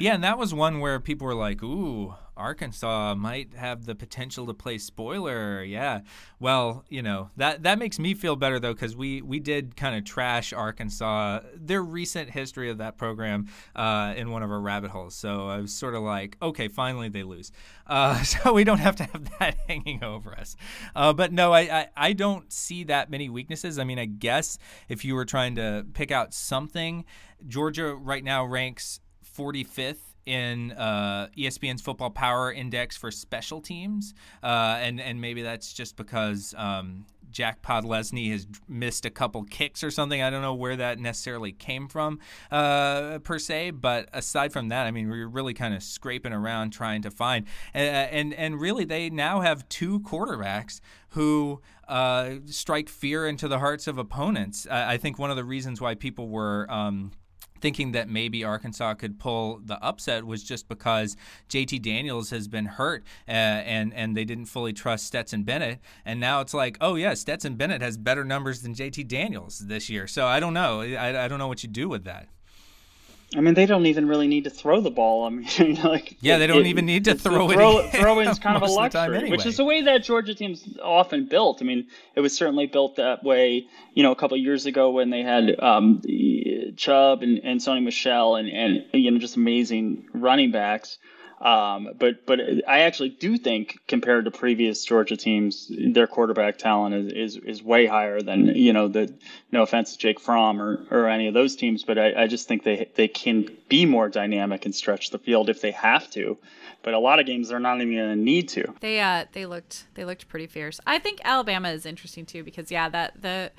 Yeah, 0.00 0.14
and 0.14 0.24
that 0.24 0.36
was 0.36 0.52
one 0.52 0.80
where 0.80 0.98
people 0.98 1.26
were 1.26 1.34
like, 1.34 1.62
"Ooh, 1.62 2.14
Arkansas 2.40 3.14
might 3.14 3.54
have 3.54 3.84
the 3.84 3.94
potential 3.94 4.46
to 4.46 4.54
play 4.54 4.78
spoiler. 4.78 5.62
Yeah. 5.62 6.00
Well, 6.38 6.84
you 6.88 7.02
know, 7.02 7.30
that 7.36 7.62
that 7.64 7.78
makes 7.78 7.98
me 7.98 8.14
feel 8.14 8.34
better 8.34 8.58
though 8.58 8.74
cuz 8.74 8.96
we 8.96 9.22
we 9.22 9.38
did 9.38 9.76
kind 9.76 9.94
of 9.94 10.04
trash 10.04 10.52
Arkansas 10.52 11.40
their 11.54 11.82
recent 11.82 12.30
history 12.30 12.70
of 12.70 12.78
that 12.78 12.96
program 12.96 13.48
uh, 13.76 14.14
in 14.16 14.30
one 14.30 14.42
of 14.42 14.50
our 14.50 14.60
rabbit 14.60 14.90
holes. 14.90 15.14
So 15.14 15.48
I 15.48 15.58
was 15.58 15.72
sort 15.72 15.94
of 15.94 16.02
like, 16.02 16.36
okay, 16.40 16.68
finally 16.68 17.08
they 17.08 17.22
lose. 17.22 17.52
Uh, 17.86 18.22
so 18.22 18.52
we 18.52 18.64
don't 18.64 18.78
have 18.78 18.96
to 18.96 19.04
have 19.04 19.38
that 19.38 19.56
hanging 19.68 20.02
over 20.02 20.32
us. 20.32 20.56
Uh, 20.96 21.12
but 21.12 21.32
no, 21.32 21.52
I, 21.52 21.60
I 21.60 21.88
I 21.96 22.12
don't 22.14 22.50
see 22.52 22.84
that 22.84 23.10
many 23.10 23.28
weaknesses. 23.28 23.78
I 23.78 23.84
mean, 23.84 23.98
I 23.98 24.06
guess 24.06 24.58
if 24.88 25.04
you 25.04 25.14
were 25.14 25.26
trying 25.26 25.56
to 25.56 25.86
pick 25.92 26.10
out 26.10 26.32
something, 26.32 27.04
Georgia 27.46 27.94
right 27.94 28.24
now 28.24 28.44
ranks 28.44 29.00
45th 29.36 30.09
in 30.26 30.72
uh, 30.72 31.28
ESPN's 31.36 31.82
Football 31.82 32.10
Power 32.10 32.52
Index 32.52 32.96
for 32.96 33.10
special 33.10 33.60
teams, 33.60 34.14
uh, 34.42 34.78
and 34.80 35.00
and 35.00 35.20
maybe 35.20 35.42
that's 35.42 35.72
just 35.72 35.96
because 35.96 36.54
um, 36.56 37.06
Jack 37.30 37.62
Podlesny 37.62 38.30
has 38.32 38.46
missed 38.68 39.06
a 39.06 39.10
couple 39.10 39.44
kicks 39.44 39.82
or 39.84 39.90
something. 39.90 40.22
I 40.22 40.30
don't 40.30 40.42
know 40.42 40.54
where 40.54 40.76
that 40.76 40.98
necessarily 40.98 41.52
came 41.52 41.88
from 41.88 42.18
uh, 42.50 43.18
per 43.20 43.38
se, 43.38 43.72
but 43.72 44.08
aside 44.12 44.52
from 44.52 44.68
that, 44.68 44.86
I 44.86 44.90
mean, 44.90 45.08
we're 45.08 45.28
really 45.28 45.54
kind 45.54 45.74
of 45.74 45.82
scraping 45.82 46.32
around 46.32 46.70
trying 46.70 47.02
to 47.02 47.10
find, 47.10 47.46
and 47.74 48.10
and, 48.10 48.34
and 48.34 48.60
really 48.60 48.84
they 48.84 49.10
now 49.10 49.40
have 49.40 49.68
two 49.68 50.00
quarterbacks 50.00 50.80
who 51.10 51.60
uh, 51.88 52.36
strike 52.46 52.88
fear 52.88 53.26
into 53.26 53.48
the 53.48 53.58
hearts 53.58 53.86
of 53.86 53.98
opponents. 53.98 54.66
I, 54.70 54.92
I, 54.92 54.96
think 54.96 55.18
one 55.18 55.30
of 55.30 55.36
the 55.36 55.42
reasons 55.42 55.80
why 55.80 55.96
people 55.96 56.28
were 56.28 56.70
um, 56.70 57.10
thinking 57.60 57.92
that 57.92 58.08
maybe 58.08 58.44
Arkansas 58.44 58.94
could 58.94 59.18
pull 59.18 59.60
the 59.64 59.82
upset 59.82 60.26
was 60.26 60.42
just 60.42 60.68
because 60.68 61.16
JT 61.48 61.82
Daniels 61.82 62.30
has 62.30 62.48
been 62.48 62.66
hurt 62.66 63.04
uh, 63.28 63.30
and 63.30 63.92
and 63.94 64.16
they 64.16 64.24
didn't 64.24 64.46
fully 64.46 64.72
trust 64.72 65.06
Stetson 65.06 65.42
Bennett. 65.42 65.78
And 66.04 66.20
now 66.20 66.40
it's 66.40 66.54
like 66.54 66.76
oh 66.80 66.94
yeah 66.94 67.14
Stetson 67.14 67.56
Bennett 67.56 67.82
has 67.82 67.96
better 67.96 68.24
numbers 68.24 68.62
than 68.62 68.74
JT 68.74 69.08
Daniels 69.08 69.58
this 69.58 69.88
year. 69.90 70.06
So 70.06 70.26
I 70.26 70.40
don't 70.40 70.54
know. 70.54 70.80
I, 70.80 71.24
I 71.24 71.28
don't 71.28 71.38
know 71.38 71.48
what 71.48 71.62
you 71.62 71.68
do 71.68 71.88
with 71.88 72.04
that. 72.04 72.28
I 73.36 73.40
mean, 73.40 73.54
they 73.54 73.66
don't 73.66 73.86
even 73.86 74.08
really 74.08 74.26
need 74.26 74.44
to 74.44 74.50
throw 74.50 74.80
the 74.80 74.90
ball. 74.90 75.24
I 75.24 75.30
mean, 75.30 75.74
like 75.84 76.16
yeah, 76.20 76.38
they 76.38 76.46
don't 76.46 76.66
it, 76.66 76.66
even 76.66 76.86
need 76.86 77.04
to 77.04 77.14
throw 77.14 77.50
it. 77.50 77.54
Throw, 77.54 77.86
throwing 77.92 78.28
is 78.28 78.38
kind 78.38 78.56
of 78.56 78.62
a 78.62 78.72
luxury, 78.72 79.16
anyway. 79.16 79.30
which 79.30 79.46
is 79.46 79.56
the 79.56 79.64
way 79.64 79.82
that 79.82 80.02
Georgia 80.02 80.34
team's 80.34 80.66
often 80.82 81.26
built. 81.26 81.62
I 81.62 81.64
mean, 81.64 81.86
it 82.16 82.20
was 82.20 82.36
certainly 82.36 82.66
built 82.66 82.96
that 82.96 83.22
way. 83.22 83.66
You 83.94 84.02
know, 84.02 84.10
a 84.10 84.16
couple 84.16 84.36
years 84.36 84.66
ago 84.66 84.90
when 84.90 85.10
they 85.10 85.22
had 85.22 85.58
um, 85.60 86.02
Chubb 86.76 87.22
and, 87.22 87.38
and 87.44 87.60
Sony 87.60 87.82
Michel 87.82 88.34
and 88.34 88.48
and 88.48 88.84
you 88.92 89.10
know 89.10 89.18
just 89.18 89.36
amazing 89.36 90.08
running 90.12 90.50
backs. 90.50 90.98
Um, 91.40 91.94
but 91.98 92.26
but 92.26 92.38
I 92.68 92.80
actually 92.80 93.08
do 93.08 93.38
think 93.38 93.80
compared 93.88 94.26
to 94.26 94.30
previous 94.30 94.84
Georgia 94.84 95.16
teams, 95.16 95.72
their 95.74 96.06
quarterback 96.06 96.58
talent 96.58 96.94
is, 96.94 97.36
is, 97.36 97.42
is 97.44 97.62
way 97.62 97.86
higher 97.86 98.20
than 98.20 98.48
you 98.48 98.74
know 98.74 98.88
the 98.88 99.14
no 99.50 99.62
offense 99.62 99.92
to 99.92 99.98
Jake 99.98 100.20
Fromm 100.20 100.60
or, 100.60 100.84
or 100.90 101.08
any 101.08 101.28
of 101.28 101.34
those 101.34 101.56
teams, 101.56 101.82
but 101.82 101.96
I, 101.96 102.24
I 102.24 102.26
just 102.26 102.46
think 102.46 102.62
they 102.64 102.90
they 102.94 103.08
can 103.08 103.48
be 103.70 103.86
more 103.86 104.10
dynamic 104.10 104.66
and 104.66 104.74
stretch 104.74 105.10
the 105.10 105.18
field 105.18 105.48
if 105.48 105.62
they 105.62 105.70
have 105.70 106.10
to. 106.10 106.36
But 106.82 106.92
a 106.92 106.98
lot 106.98 107.20
of 107.20 107.26
games 107.26 107.48
they're 107.48 107.58
not 107.58 107.80
even 107.80 107.94
going 107.94 108.18
to 108.18 108.22
need 108.22 108.50
to. 108.50 108.74
They 108.80 109.00
uh 109.00 109.24
they 109.32 109.46
looked 109.46 109.86
they 109.94 110.04
looked 110.04 110.28
pretty 110.28 110.46
fierce. 110.46 110.78
I 110.86 110.98
think 110.98 111.22
Alabama 111.24 111.70
is 111.70 111.86
interesting 111.86 112.26
too 112.26 112.44
because 112.44 112.70
yeah 112.70 112.90
that 112.90 113.22
the 113.22 113.50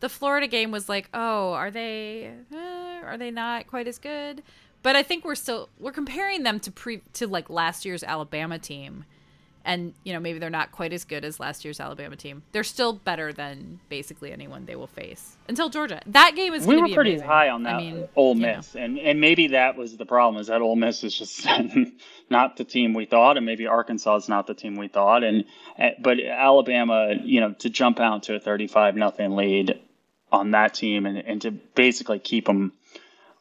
the 0.00 0.10
Florida 0.10 0.46
game 0.46 0.70
was 0.70 0.90
like 0.90 1.08
oh 1.14 1.54
are 1.54 1.70
they 1.70 2.34
eh, 2.52 3.00
are 3.02 3.16
they 3.16 3.30
not 3.30 3.66
quite 3.66 3.88
as 3.88 3.98
good 3.98 4.42
but 4.84 4.94
I 4.94 5.02
think 5.02 5.24
we're 5.24 5.34
still 5.34 5.70
we're 5.80 5.92
comparing 5.92 6.44
them 6.44 6.60
to 6.60 6.70
pre 6.70 7.00
to 7.14 7.26
like 7.26 7.50
last 7.50 7.84
year's 7.86 8.04
Alabama 8.04 8.58
team, 8.58 9.06
and 9.64 9.94
you 10.04 10.12
know 10.12 10.20
maybe 10.20 10.38
they're 10.38 10.50
not 10.50 10.72
quite 10.72 10.92
as 10.92 11.04
good 11.06 11.24
as 11.24 11.40
last 11.40 11.64
year's 11.64 11.80
Alabama 11.80 12.16
team. 12.16 12.42
They're 12.52 12.62
still 12.62 12.92
better 12.92 13.32
than 13.32 13.80
basically 13.88 14.30
anyone 14.30 14.66
they 14.66 14.76
will 14.76 14.86
face 14.86 15.38
until 15.48 15.70
Georgia. 15.70 16.02
That 16.06 16.36
game 16.36 16.52
is. 16.52 16.66
We 16.66 16.76
were 16.76 16.88
pretty 16.90 17.12
amazing. 17.12 17.26
high 17.26 17.48
on 17.48 17.62
that 17.62 17.76
I 17.76 17.78
mean, 17.78 18.08
Ole 18.14 18.34
Miss, 18.34 18.76
and 18.76 18.98
and 18.98 19.22
maybe 19.22 19.48
that 19.48 19.76
was 19.76 19.96
the 19.96 20.06
problem 20.06 20.38
is 20.38 20.48
that 20.48 20.60
Ole 20.60 20.76
Miss 20.76 21.02
is 21.02 21.16
just 21.16 21.46
not 22.30 22.58
the 22.58 22.64
team 22.64 22.92
we 22.92 23.06
thought, 23.06 23.38
and 23.38 23.46
maybe 23.46 23.66
Arkansas 23.66 24.16
is 24.16 24.28
not 24.28 24.46
the 24.46 24.54
team 24.54 24.76
we 24.76 24.88
thought, 24.88 25.24
and 25.24 25.46
eh, 25.78 25.92
but 25.98 26.20
Alabama, 26.20 27.14
you 27.24 27.40
know, 27.40 27.54
to 27.60 27.70
jump 27.70 28.00
out 28.00 28.24
to 28.24 28.34
a 28.34 28.38
thirty-five 28.38 28.96
nothing 28.96 29.34
lead 29.34 29.80
on 30.30 30.50
that 30.50 30.74
team 30.74 31.06
and, 31.06 31.18
and 31.18 31.42
to 31.42 31.50
basically 31.50 32.18
keep 32.18 32.44
them 32.44 32.72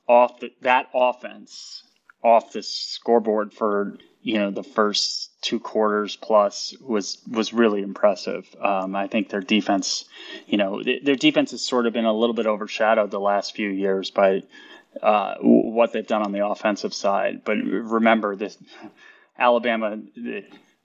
off 0.07 0.39
the, 0.39 0.51
that 0.61 0.87
offense 0.93 1.83
off 2.23 2.53
the 2.53 2.63
scoreboard 2.63 3.53
for 3.53 3.97
you 4.21 4.35
know 4.35 4.49
the 4.51 4.63
first 4.63 5.29
two 5.41 5.59
quarters 5.59 6.15
plus 6.15 6.73
was 6.79 7.17
was 7.29 7.53
really 7.53 7.81
impressive. 7.81 8.47
Um, 8.61 8.95
I 8.95 9.07
think 9.07 9.29
their 9.29 9.41
defense, 9.41 10.05
you 10.47 10.57
know, 10.57 10.81
th- 10.81 11.03
their 11.03 11.15
defense 11.15 11.51
has 11.51 11.61
sort 11.61 11.85
of 11.85 11.93
been 11.93 12.05
a 12.05 12.13
little 12.13 12.33
bit 12.33 12.47
overshadowed 12.47 13.11
the 13.11 13.19
last 13.19 13.55
few 13.55 13.69
years 13.69 14.09
by 14.09 14.43
uh, 15.01 15.35
what 15.41 15.91
they've 15.91 16.07
done 16.07 16.23
on 16.23 16.31
the 16.31 16.45
offensive 16.45 16.93
side. 16.93 17.41
But 17.43 17.57
remember, 17.57 18.35
this 18.35 18.57
Alabama, 19.37 19.99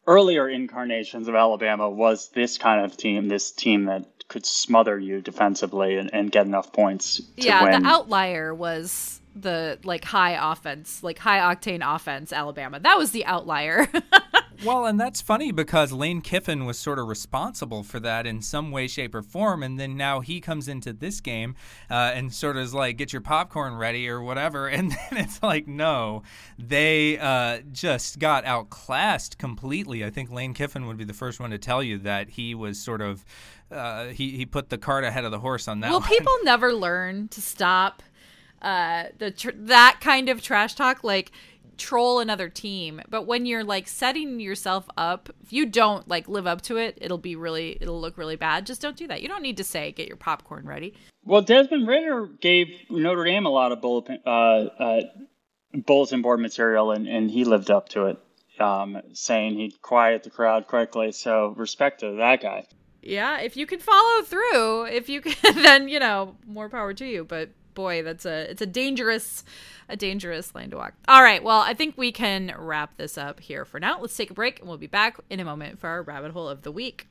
earlier 0.08 0.48
incarnations 0.48 1.28
of 1.28 1.34
Alabama 1.34 1.88
was 1.88 2.30
this 2.30 2.56
kind 2.56 2.84
of 2.84 2.96
team, 2.96 3.28
this 3.28 3.52
team 3.52 3.84
that 3.84 4.06
could 4.26 4.46
smother 4.46 4.98
you 4.98 5.20
defensively 5.20 5.98
and, 5.98 6.12
and 6.12 6.32
get 6.32 6.46
enough 6.46 6.72
points. 6.72 7.20
yeah, 7.36 7.62
win. 7.62 7.82
the 7.82 7.88
outlier 7.88 8.54
was 8.54 9.20
the 9.40 9.78
like 9.84 10.04
high 10.04 10.52
offense, 10.52 11.02
like 11.02 11.18
high 11.18 11.38
octane 11.54 11.82
offense, 11.84 12.32
Alabama. 12.32 12.80
That 12.80 12.98
was 12.98 13.12
the 13.12 13.24
outlier. 13.24 13.88
Well, 14.64 14.86
and 14.86 14.98
that's 14.98 15.20
funny 15.20 15.52
because 15.52 15.92
Lane 15.92 16.20
Kiffin 16.20 16.64
was 16.64 16.78
sort 16.80 16.98
of 16.98 17.06
responsible 17.06 17.84
for 17.84 18.00
that 18.00 18.26
in 18.26 18.42
some 18.42 18.72
way, 18.72 18.88
shape, 18.88 19.14
or 19.14 19.22
form. 19.22 19.62
And 19.62 19.78
then 19.78 19.96
now 19.96 20.18
he 20.18 20.40
comes 20.40 20.66
into 20.66 20.92
this 20.92 21.20
game 21.20 21.54
uh, 21.88 22.10
and 22.14 22.34
sort 22.34 22.56
of 22.56 22.64
is 22.64 22.74
like, 22.74 22.96
get 22.96 23.12
your 23.12 23.22
popcorn 23.22 23.76
ready 23.76 24.08
or 24.08 24.20
whatever. 24.20 24.68
And 24.78 24.92
then 24.92 25.18
it's 25.24 25.42
like, 25.42 25.66
no, 25.66 26.22
they 26.58 27.18
uh, 27.18 27.60
just 27.72 28.18
got 28.18 28.44
outclassed 28.44 29.38
completely. 29.38 30.04
I 30.04 30.10
think 30.10 30.30
Lane 30.30 30.54
Kiffin 30.54 30.86
would 30.86 30.96
be 30.96 31.04
the 31.04 31.12
first 31.14 31.40
one 31.40 31.50
to 31.50 31.58
tell 31.58 31.82
you 31.82 31.98
that 31.98 32.30
he 32.30 32.54
was 32.54 32.80
sort 32.80 33.00
of, 33.00 33.24
uh, 33.70 34.06
he, 34.06 34.36
he 34.36 34.46
put 34.46 34.70
the 34.70 34.78
cart 34.78 35.04
ahead 35.04 35.24
of 35.24 35.30
the 35.30 35.40
horse 35.40 35.66
on 35.68 35.80
that 35.80 35.90
Will 35.90 36.00
one. 36.00 36.08
people 36.08 36.32
never 36.44 36.72
learn 36.72 37.28
to 37.28 37.40
stop 37.40 38.02
uh, 38.62 39.04
the 39.18 39.30
tr- 39.30 39.50
that 39.54 39.98
kind 40.00 40.28
of 40.28 40.42
trash 40.42 40.74
talk? 40.74 41.02
Like 41.04 41.32
troll 41.76 42.18
another 42.18 42.48
team 42.48 43.00
but 43.08 43.22
when 43.22 43.46
you're 43.46 43.62
like 43.62 43.86
setting 43.86 44.40
yourself 44.40 44.88
up 44.96 45.30
if 45.44 45.52
you 45.52 45.64
don't 45.64 46.08
like 46.08 46.28
live 46.28 46.44
up 46.44 46.60
to 46.60 46.76
it 46.76 46.98
it'll 47.00 47.16
be 47.18 47.36
really 47.36 47.78
it'll 47.80 48.00
look 48.00 48.18
really 48.18 48.34
bad 48.34 48.66
just 48.66 48.82
don't 48.82 48.96
do 48.96 49.06
that 49.06 49.22
you 49.22 49.28
don't 49.28 49.42
need 49.42 49.56
to 49.56 49.62
say 49.62 49.92
get 49.92 50.08
your 50.08 50.16
popcorn 50.16 50.66
ready 50.66 50.92
Well, 51.24 51.40
Desmond 51.40 51.86
Ridder 51.86 52.26
gave 52.40 52.66
Notre 52.90 53.24
Dame 53.24 53.46
a 53.46 53.50
lot 53.50 53.70
of 53.70 53.80
bulletin, 53.80 54.18
uh, 54.26 54.30
uh, 54.30 55.00
bulletin 55.86 56.20
board 56.20 56.40
material, 56.40 56.90
and, 56.90 57.06
and 57.06 57.30
he 57.30 57.44
lived 57.44 57.70
up 57.70 57.88
to 57.90 58.06
it, 58.06 58.18
um, 58.60 59.00
saying 59.12 59.54
he'd 59.58 59.80
quiet 59.80 60.24
the 60.24 60.30
crowd 60.30 60.66
quickly. 60.66 61.12
So 61.12 61.54
respect 61.56 62.00
to 62.00 62.16
that 62.16 62.42
guy. 62.42 62.66
yeah 63.02 63.38
if 63.38 63.56
you 63.56 63.66
can 63.66 63.78
follow 63.78 64.22
through 64.24 64.86
if 64.86 65.08
you 65.08 65.20
can 65.20 65.34
then 65.62 65.88
you 65.88 66.00
know 66.00 66.34
more 66.46 66.68
power 66.68 66.92
to 66.92 67.06
you 67.06 67.24
but 67.24 67.50
boy 67.78 68.02
that's 68.02 68.26
a 68.26 68.50
it's 68.50 68.60
a 68.60 68.66
dangerous 68.66 69.44
a 69.88 69.96
dangerous 69.96 70.52
lane 70.52 70.68
to 70.68 70.76
walk 70.76 70.94
all 71.06 71.22
right 71.22 71.44
well 71.44 71.60
i 71.60 71.72
think 71.72 71.96
we 71.96 72.10
can 72.10 72.52
wrap 72.58 72.96
this 72.96 73.16
up 73.16 73.38
here 73.38 73.64
for 73.64 73.78
now 73.78 74.00
let's 74.00 74.16
take 74.16 74.32
a 74.32 74.34
break 74.34 74.58
and 74.58 74.68
we'll 74.68 74.76
be 74.76 74.88
back 74.88 75.16
in 75.30 75.38
a 75.38 75.44
moment 75.44 75.78
for 75.78 75.86
our 75.86 76.02
rabbit 76.02 76.32
hole 76.32 76.48
of 76.48 76.62
the 76.62 76.72
week 76.72 77.06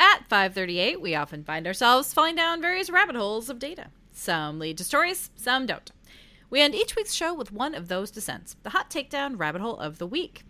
At 0.00 0.24
538, 0.28 1.00
we 1.00 1.14
often 1.14 1.42
find 1.42 1.66
ourselves 1.66 2.14
falling 2.14 2.36
down 2.36 2.62
various 2.62 2.88
rabbit 2.88 3.16
holes 3.16 3.50
of 3.50 3.58
data. 3.58 3.88
Some 4.12 4.58
lead 4.58 4.78
to 4.78 4.84
stories, 4.84 5.30
some 5.36 5.66
don't. 5.66 5.90
We 6.48 6.60
end 6.62 6.74
each 6.74 6.96
week's 6.96 7.12
show 7.12 7.34
with 7.34 7.52
one 7.52 7.74
of 7.74 7.88
those 7.88 8.10
descents, 8.10 8.56
the 8.62 8.70
hot 8.70 8.90
takedown 8.90 9.38
rabbit 9.38 9.60
hole 9.60 9.76
of 9.76 9.98
the 9.98 10.06
week. 10.06 10.44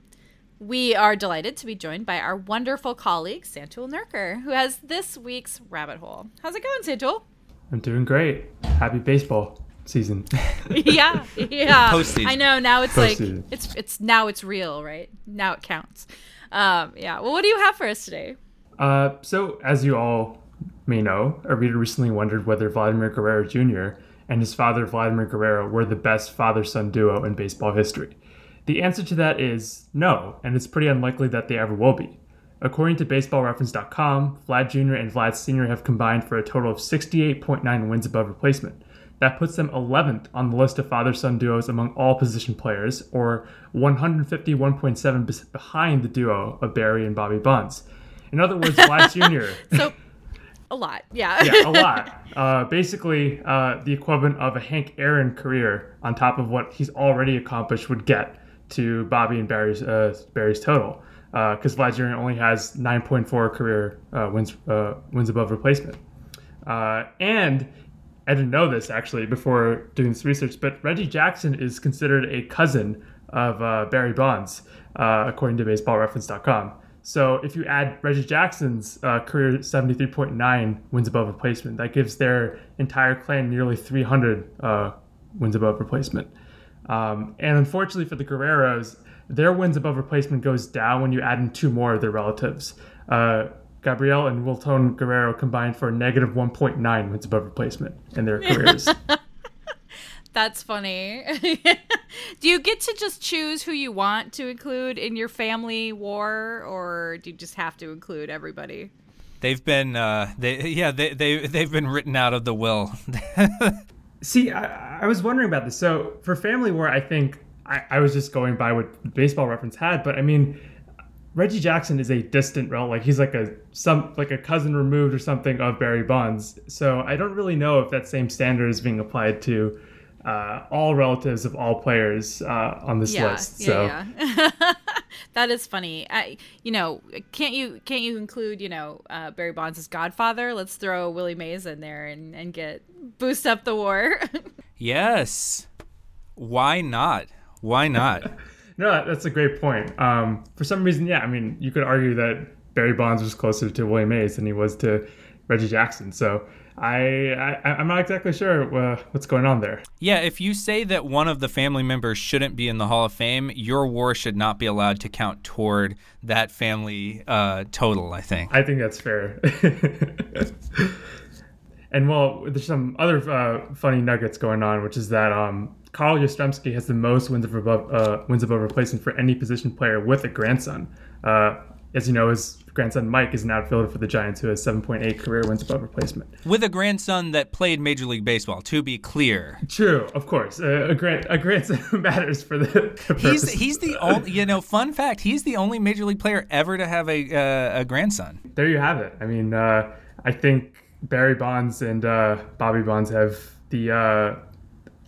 We 0.60 0.94
are 0.94 1.14
delighted 1.14 1.56
to 1.58 1.66
be 1.66 1.76
joined 1.76 2.04
by 2.04 2.18
our 2.18 2.34
wonderful 2.34 2.94
colleague, 2.94 3.44
Santul 3.44 3.88
Nerkar, 3.88 4.42
who 4.42 4.50
has 4.50 4.78
this 4.78 5.16
week's 5.16 5.60
rabbit 5.70 5.98
hole. 5.98 6.26
How's 6.42 6.56
it 6.56 6.64
going, 6.64 6.82
Santul? 6.82 7.22
I'm 7.70 7.78
doing 7.78 8.04
great. 8.04 8.46
Happy 8.64 8.98
baseball 8.98 9.62
season. 9.84 10.24
yeah, 10.70 11.24
yeah. 11.36 11.92
Postseason. 11.92 12.26
I 12.26 12.34
know 12.34 12.58
now 12.58 12.82
it's 12.82 12.96
like 12.96 13.20
it's 13.20 13.72
it's 13.76 14.00
now 14.00 14.26
it's 14.26 14.42
real, 14.42 14.82
right? 14.82 15.08
Now 15.28 15.52
it 15.52 15.62
counts. 15.62 16.08
Um, 16.50 16.92
yeah. 16.96 17.20
Well, 17.20 17.30
what 17.30 17.42
do 17.42 17.48
you 17.48 17.58
have 17.58 17.76
for 17.76 17.86
us 17.86 18.04
today? 18.04 18.34
Uh, 18.80 19.10
so, 19.22 19.60
as 19.64 19.84
you 19.84 19.96
all 19.96 20.42
may 20.86 21.02
know, 21.02 21.40
a 21.44 21.54
reader 21.54 21.78
recently 21.78 22.10
wondered 22.10 22.46
whether 22.46 22.68
Vladimir 22.68 23.10
Guerrero 23.10 23.44
Jr. 23.44 24.00
and 24.28 24.40
his 24.40 24.54
father 24.54 24.86
Vladimir 24.86 25.26
Guerrero 25.26 25.68
were 25.68 25.84
the 25.84 25.96
best 25.96 26.32
father-son 26.32 26.90
duo 26.90 27.22
in 27.24 27.34
baseball 27.34 27.74
history. 27.74 28.16
The 28.68 28.82
answer 28.82 29.02
to 29.02 29.14
that 29.14 29.40
is 29.40 29.88
no, 29.94 30.36
and 30.44 30.54
it's 30.54 30.66
pretty 30.66 30.88
unlikely 30.88 31.28
that 31.28 31.48
they 31.48 31.56
ever 31.56 31.74
will 31.74 31.94
be. 31.94 32.20
According 32.60 32.96
to 32.96 33.06
BaseballReference.com, 33.06 34.40
Vlad 34.46 34.68
Jr. 34.68 34.92
and 34.92 35.10
Vlad 35.10 35.34
Sr. 35.34 35.66
have 35.68 35.84
combined 35.84 36.24
for 36.24 36.36
a 36.36 36.44
total 36.44 36.70
of 36.70 36.76
68.9 36.76 37.88
wins 37.88 38.04
above 38.04 38.28
replacement. 38.28 38.82
That 39.20 39.38
puts 39.38 39.56
them 39.56 39.70
11th 39.70 40.26
on 40.34 40.50
the 40.50 40.56
list 40.58 40.78
of 40.78 40.86
father 40.86 41.14
son 41.14 41.38
duos 41.38 41.70
among 41.70 41.94
all 41.94 42.16
position 42.16 42.54
players, 42.54 43.08
or 43.10 43.48
151.7 43.74 45.24
bes- 45.24 45.44
behind 45.44 46.02
the 46.02 46.08
duo 46.08 46.58
of 46.60 46.74
Barry 46.74 47.06
and 47.06 47.16
Bobby 47.16 47.38
Bonds. 47.38 47.84
In 48.32 48.38
other 48.38 48.54
words, 48.56 48.76
Vlad 48.76 49.12
Jr. 49.70 49.76
So, 49.76 49.94
a 50.70 50.76
lot. 50.76 51.04
Yeah. 51.10 51.42
yeah, 51.44 51.66
a 51.66 51.70
lot. 51.70 52.14
Uh, 52.36 52.62
basically, 52.64 53.40
uh, 53.46 53.80
the 53.84 53.92
equivalent 53.92 54.36
of 54.36 54.54
a 54.54 54.60
Hank 54.60 54.94
Aaron 54.98 55.34
career 55.34 55.96
on 56.04 56.14
top 56.14 56.38
of 56.38 56.50
what 56.50 56.72
he's 56.72 56.90
already 56.90 57.36
accomplished 57.36 57.88
would 57.88 58.06
get 58.06 58.36
to 58.70 59.04
Bobby 59.06 59.38
and 59.38 59.48
Barry's 59.48 59.82
uh, 59.82 60.14
Barry's 60.34 60.60
total. 60.60 61.02
Because 61.30 61.76
Vlad 61.76 61.94
Jr. 61.94 62.16
only 62.16 62.34
has 62.36 62.74
9.4 62.74 63.52
career 63.52 64.00
uh, 64.14 64.30
wins 64.32 64.56
uh, 64.66 64.94
wins 65.12 65.28
above 65.28 65.50
replacement. 65.50 65.96
Uh, 66.66 67.04
and 67.20 67.66
I 68.26 68.34
didn't 68.34 68.50
know 68.50 68.68
this 68.70 68.90
actually 68.90 69.24
before 69.26 69.90
doing 69.94 70.10
this 70.10 70.24
research, 70.24 70.60
but 70.60 70.78
Reggie 70.84 71.06
Jackson 71.06 71.54
is 71.54 71.78
considered 71.78 72.30
a 72.30 72.42
cousin 72.42 73.02
of 73.30 73.62
uh, 73.62 73.86
Barry 73.90 74.12
Bonds, 74.12 74.62
uh, 74.96 75.24
according 75.26 75.56
to 75.58 75.64
BaseballReference.com. 75.64 76.72
So 77.02 77.36
if 77.36 77.56
you 77.56 77.64
add 77.64 77.98
Reggie 78.02 78.24
Jackson's 78.24 78.98
uh, 79.02 79.20
career 79.20 79.52
73.9 79.58 80.78
wins 80.90 81.08
above 81.08 81.26
replacement, 81.28 81.78
that 81.78 81.94
gives 81.94 82.16
their 82.16 82.60
entire 82.78 83.14
clan 83.14 83.48
nearly 83.48 83.76
300 83.76 84.50
uh, 84.60 84.92
wins 85.38 85.56
above 85.56 85.80
replacement. 85.80 86.28
Um, 86.88 87.34
and 87.38 87.58
unfortunately 87.58 88.06
for 88.06 88.16
the 88.16 88.24
Guerreros, 88.24 88.96
their 89.28 89.52
wins 89.52 89.76
above 89.76 89.96
replacement 89.96 90.42
goes 90.42 90.66
down 90.66 91.02
when 91.02 91.12
you 91.12 91.20
add 91.20 91.38
in 91.38 91.50
two 91.50 91.70
more 91.70 91.94
of 91.94 92.00
their 92.00 92.10
relatives. 92.10 92.74
Uh, 93.08 93.48
Gabriel 93.82 94.26
and 94.26 94.44
Wilton 94.44 94.94
Guerrero 94.94 95.32
combined 95.32 95.76
for 95.76 95.88
a 95.88 95.92
negative 95.92 96.30
1.9 96.30 97.10
wins 97.10 97.24
above 97.24 97.44
replacement 97.44 97.94
in 98.16 98.24
their 98.24 98.40
careers. 98.40 98.88
That's 100.32 100.62
funny. 100.62 101.24
do 102.40 102.48
you 102.48 102.60
get 102.60 102.80
to 102.80 102.94
just 102.98 103.20
choose 103.20 103.62
who 103.62 103.72
you 103.72 103.90
want 103.92 104.32
to 104.34 104.48
include 104.48 104.98
in 104.98 105.16
your 105.16 105.28
family 105.28 105.92
war, 105.92 106.62
or 106.62 107.18
do 107.22 107.30
you 107.30 107.36
just 107.36 107.54
have 107.54 107.76
to 107.78 107.90
include 107.90 108.30
everybody? 108.30 108.90
They've 109.40 109.64
been, 109.64 109.96
uh, 109.96 110.32
they, 110.38 110.68
yeah, 110.68 110.90
they, 110.90 111.14
they, 111.14 111.46
they've 111.46 111.70
been 111.70 111.88
written 111.88 112.14
out 112.16 112.34
of 112.34 112.44
the 112.44 112.54
will. 112.54 112.92
See, 114.20 114.50
I, 114.50 115.02
I 115.02 115.06
was 115.06 115.22
wondering 115.22 115.48
about 115.48 115.64
this. 115.64 115.76
So 115.76 116.14
for 116.22 116.34
Family 116.34 116.70
War, 116.70 116.88
I 116.88 117.00
think 117.00 117.38
I, 117.66 117.82
I 117.90 117.98
was 118.00 118.12
just 118.12 118.32
going 118.32 118.56
by 118.56 118.72
what 118.72 119.14
Baseball 119.14 119.46
Reference 119.46 119.76
had, 119.76 120.02
but 120.02 120.18
I 120.18 120.22
mean, 120.22 120.60
Reggie 121.34 121.60
Jackson 121.60 122.00
is 122.00 122.10
a 122.10 122.22
distant 122.22 122.70
relative. 122.70 122.90
Like 122.90 123.02
he's 123.02 123.18
like 123.18 123.34
a 123.34 123.54
some 123.70 124.12
like 124.16 124.32
a 124.32 124.38
cousin 124.38 124.74
removed 124.74 125.14
or 125.14 125.18
something 125.18 125.60
of 125.60 125.78
Barry 125.78 126.02
Bonds. 126.02 126.58
So 126.66 127.02
I 127.02 127.16
don't 127.16 127.34
really 127.34 127.54
know 127.54 127.80
if 127.80 127.90
that 127.90 128.08
same 128.08 128.28
standard 128.28 128.68
is 128.68 128.80
being 128.80 128.98
applied 128.98 129.40
to 129.42 129.78
uh, 130.24 130.64
all 130.70 130.94
relatives 130.94 131.44
of 131.44 131.54
all 131.54 131.80
players 131.80 132.42
uh, 132.42 132.80
on 132.82 132.98
this 132.98 133.14
yeah, 133.14 133.30
list. 133.30 133.60
yeah, 133.60 133.66
so 133.66 133.82
yeah. 134.18 134.72
that 135.38 135.50
is 135.50 135.68
funny. 135.68 136.04
I, 136.10 136.36
you 136.64 136.72
know, 136.72 137.00
can't 137.30 137.54
you 137.54 137.80
can't 137.84 138.00
you 138.00 138.16
include 138.18 138.60
you 138.60 138.68
know 138.68 139.02
uh, 139.08 139.30
Barry 139.30 139.52
Bonds' 139.52 139.78
as 139.78 139.86
godfather? 139.86 140.52
Let's 140.52 140.74
throw 140.74 141.10
Willie 141.10 141.36
Mays 141.36 141.64
in 141.64 141.80
there 141.80 142.06
and 142.06 142.34
and 142.34 142.52
get 142.52 142.82
boost 143.18 143.46
up 143.46 143.64
the 143.64 143.74
war. 143.74 144.20
yes. 144.76 145.68
Why 146.34 146.80
not? 146.80 147.26
Why 147.60 147.86
not? 147.86 148.32
no, 148.78 149.04
that's 149.06 149.26
a 149.26 149.30
great 149.30 149.60
point. 149.60 149.96
Um, 150.00 150.42
for 150.56 150.64
some 150.64 150.82
reason, 150.82 151.06
yeah, 151.06 151.20
I 151.20 151.28
mean, 151.28 151.56
you 151.60 151.70
could 151.70 151.84
argue 151.84 152.14
that 152.14 152.46
Barry 152.74 152.92
Bonds 152.92 153.22
was 153.22 153.34
closer 153.34 153.70
to 153.70 153.86
Willie 153.86 154.04
Mays 154.04 154.36
than 154.36 154.46
he 154.46 154.52
was 154.52 154.74
to 154.76 155.06
Reggie 155.46 155.68
Jackson. 155.68 156.10
So 156.10 156.44
I, 156.80 157.32
I 157.64 157.70
I'm 157.78 157.88
not 157.88 158.00
exactly 158.00 158.32
sure 158.32 158.74
uh, 158.74 159.02
what's 159.12 159.26
going 159.26 159.46
on 159.46 159.60
there. 159.60 159.82
Yeah, 160.00 160.18
if 160.18 160.40
you 160.40 160.54
say 160.54 160.84
that 160.84 161.04
one 161.04 161.28
of 161.28 161.40
the 161.40 161.48
family 161.48 161.82
members 161.82 162.18
shouldn't 162.18 162.56
be 162.56 162.68
in 162.68 162.78
the 162.78 162.86
Hall 162.86 163.04
of 163.04 163.12
Fame, 163.12 163.50
your 163.54 163.86
war 163.86 164.14
should 164.14 164.36
not 164.36 164.58
be 164.58 164.66
allowed 164.66 165.00
to 165.00 165.08
count 165.08 165.44
toward 165.44 165.96
that 166.22 166.50
family 166.50 167.22
uh, 167.26 167.64
total, 167.72 168.12
I 168.12 168.20
think. 168.20 168.54
I 168.54 168.62
think 168.62 168.78
that's 168.78 169.00
fair. 169.00 169.40
and 171.92 172.08
well, 172.08 172.44
there's 172.44 172.66
some 172.66 172.96
other 172.98 173.18
uh, 173.30 173.74
funny 173.74 174.00
nuggets 174.00 174.38
going 174.38 174.62
on, 174.62 174.82
which 174.82 174.96
is 174.96 175.08
that 175.08 175.32
um, 175.32 175.74
Carl 175.92 176.16
Yastrzemski 176.18 176.72
has 176.74 176.86
the 176.86 176.94
most 176.94 177.30
wins 177.30 177.44
above 177.44 177.92
uh, 177.92 178.22
wins 178.28 178.42
above 178.42 178.60
replacement 178.60 179.02
for 179.02 179.16
any 179.18 179.34
position 179.34 179.70
player 179.70 180.00
with 180.00 180.24
a 180.24 180.28
grandson. 180.28 180.88
As 181.94 182.06
you 182.06 182.12
know, 182.12 182.28
his 182.28 182.58
grandson 182.74 183.08
Mike 183.08 183.34
is 183.34 183.44
an 183.44 183.50
outfielder 183.50 183.88
for 183.88 183.98
the 183.98 184.06
Giants 184.06 184.40
who 184.40 184.48
has 184.48 184.64
7.8 184.64 185.18
career 185.18 185.42
wins 185.48 185.62
above 185.62 185.82
replacement. 185.82 186.28
With 186.44 186.62
a 186.62 186.68
grandson 186.68 187.32
that 187.32 187.50
played 187.50 187.80
Major 187.80 188.06
League 188.06 188.24
Baseball, 188.24 188.60
to 188.62 188.82
be 188.82 188.98
clear. 188.98 189.58
True, 189.68 190.06
of 190.14 190.26
course. 190.26 190.60
Uh, 190.60 190.88
a 190.90 190.94
grand 190.94 191.26
a 191.30 191.38
grandson 191.38 191.80
matters 192.02 192.42
for 192.42 192.58
the. 192.58 192.66
the 193.08 193.14
he's 193.14 193.50
he's 193.50 193.78
the 193.78 193.96
only 193.98 194.30
you 194.30 194.46
know 194.46 194.60
fun 194.60 194.92
fact. 194.92 195.20
He's 195.20 195.42
the 195.42 195.56
only 195.56 195.78
Major 195.78 196.04
League 196.04 196.20
player 196.20 196.46
ever 196.50 196.76
to 196.76 196.86
have 196.86 197.08
a 197.08 197.34
uh, 197.34 197.80
a 197.80 197.84
grandson. 197.84 198.40
There 198.54 198.68
you 198.68 198.78
have 198.78 198.98
it. 198.98 199.14
I 199.20 199.26
mean, 199.26 199.54
uh, 199.54 199.94
I 200.24 200.32
think 200.32 200.74
Barry 201.02 201.34
Bonds 201.34 201.82
and 201.82 202.04
uh, 202.04 202.36
Bobby 202.58 202.82
Bonds 202.82 203.10
have 203.10 203.38
the. 203.70 203.90
Uh, 203.90 204.36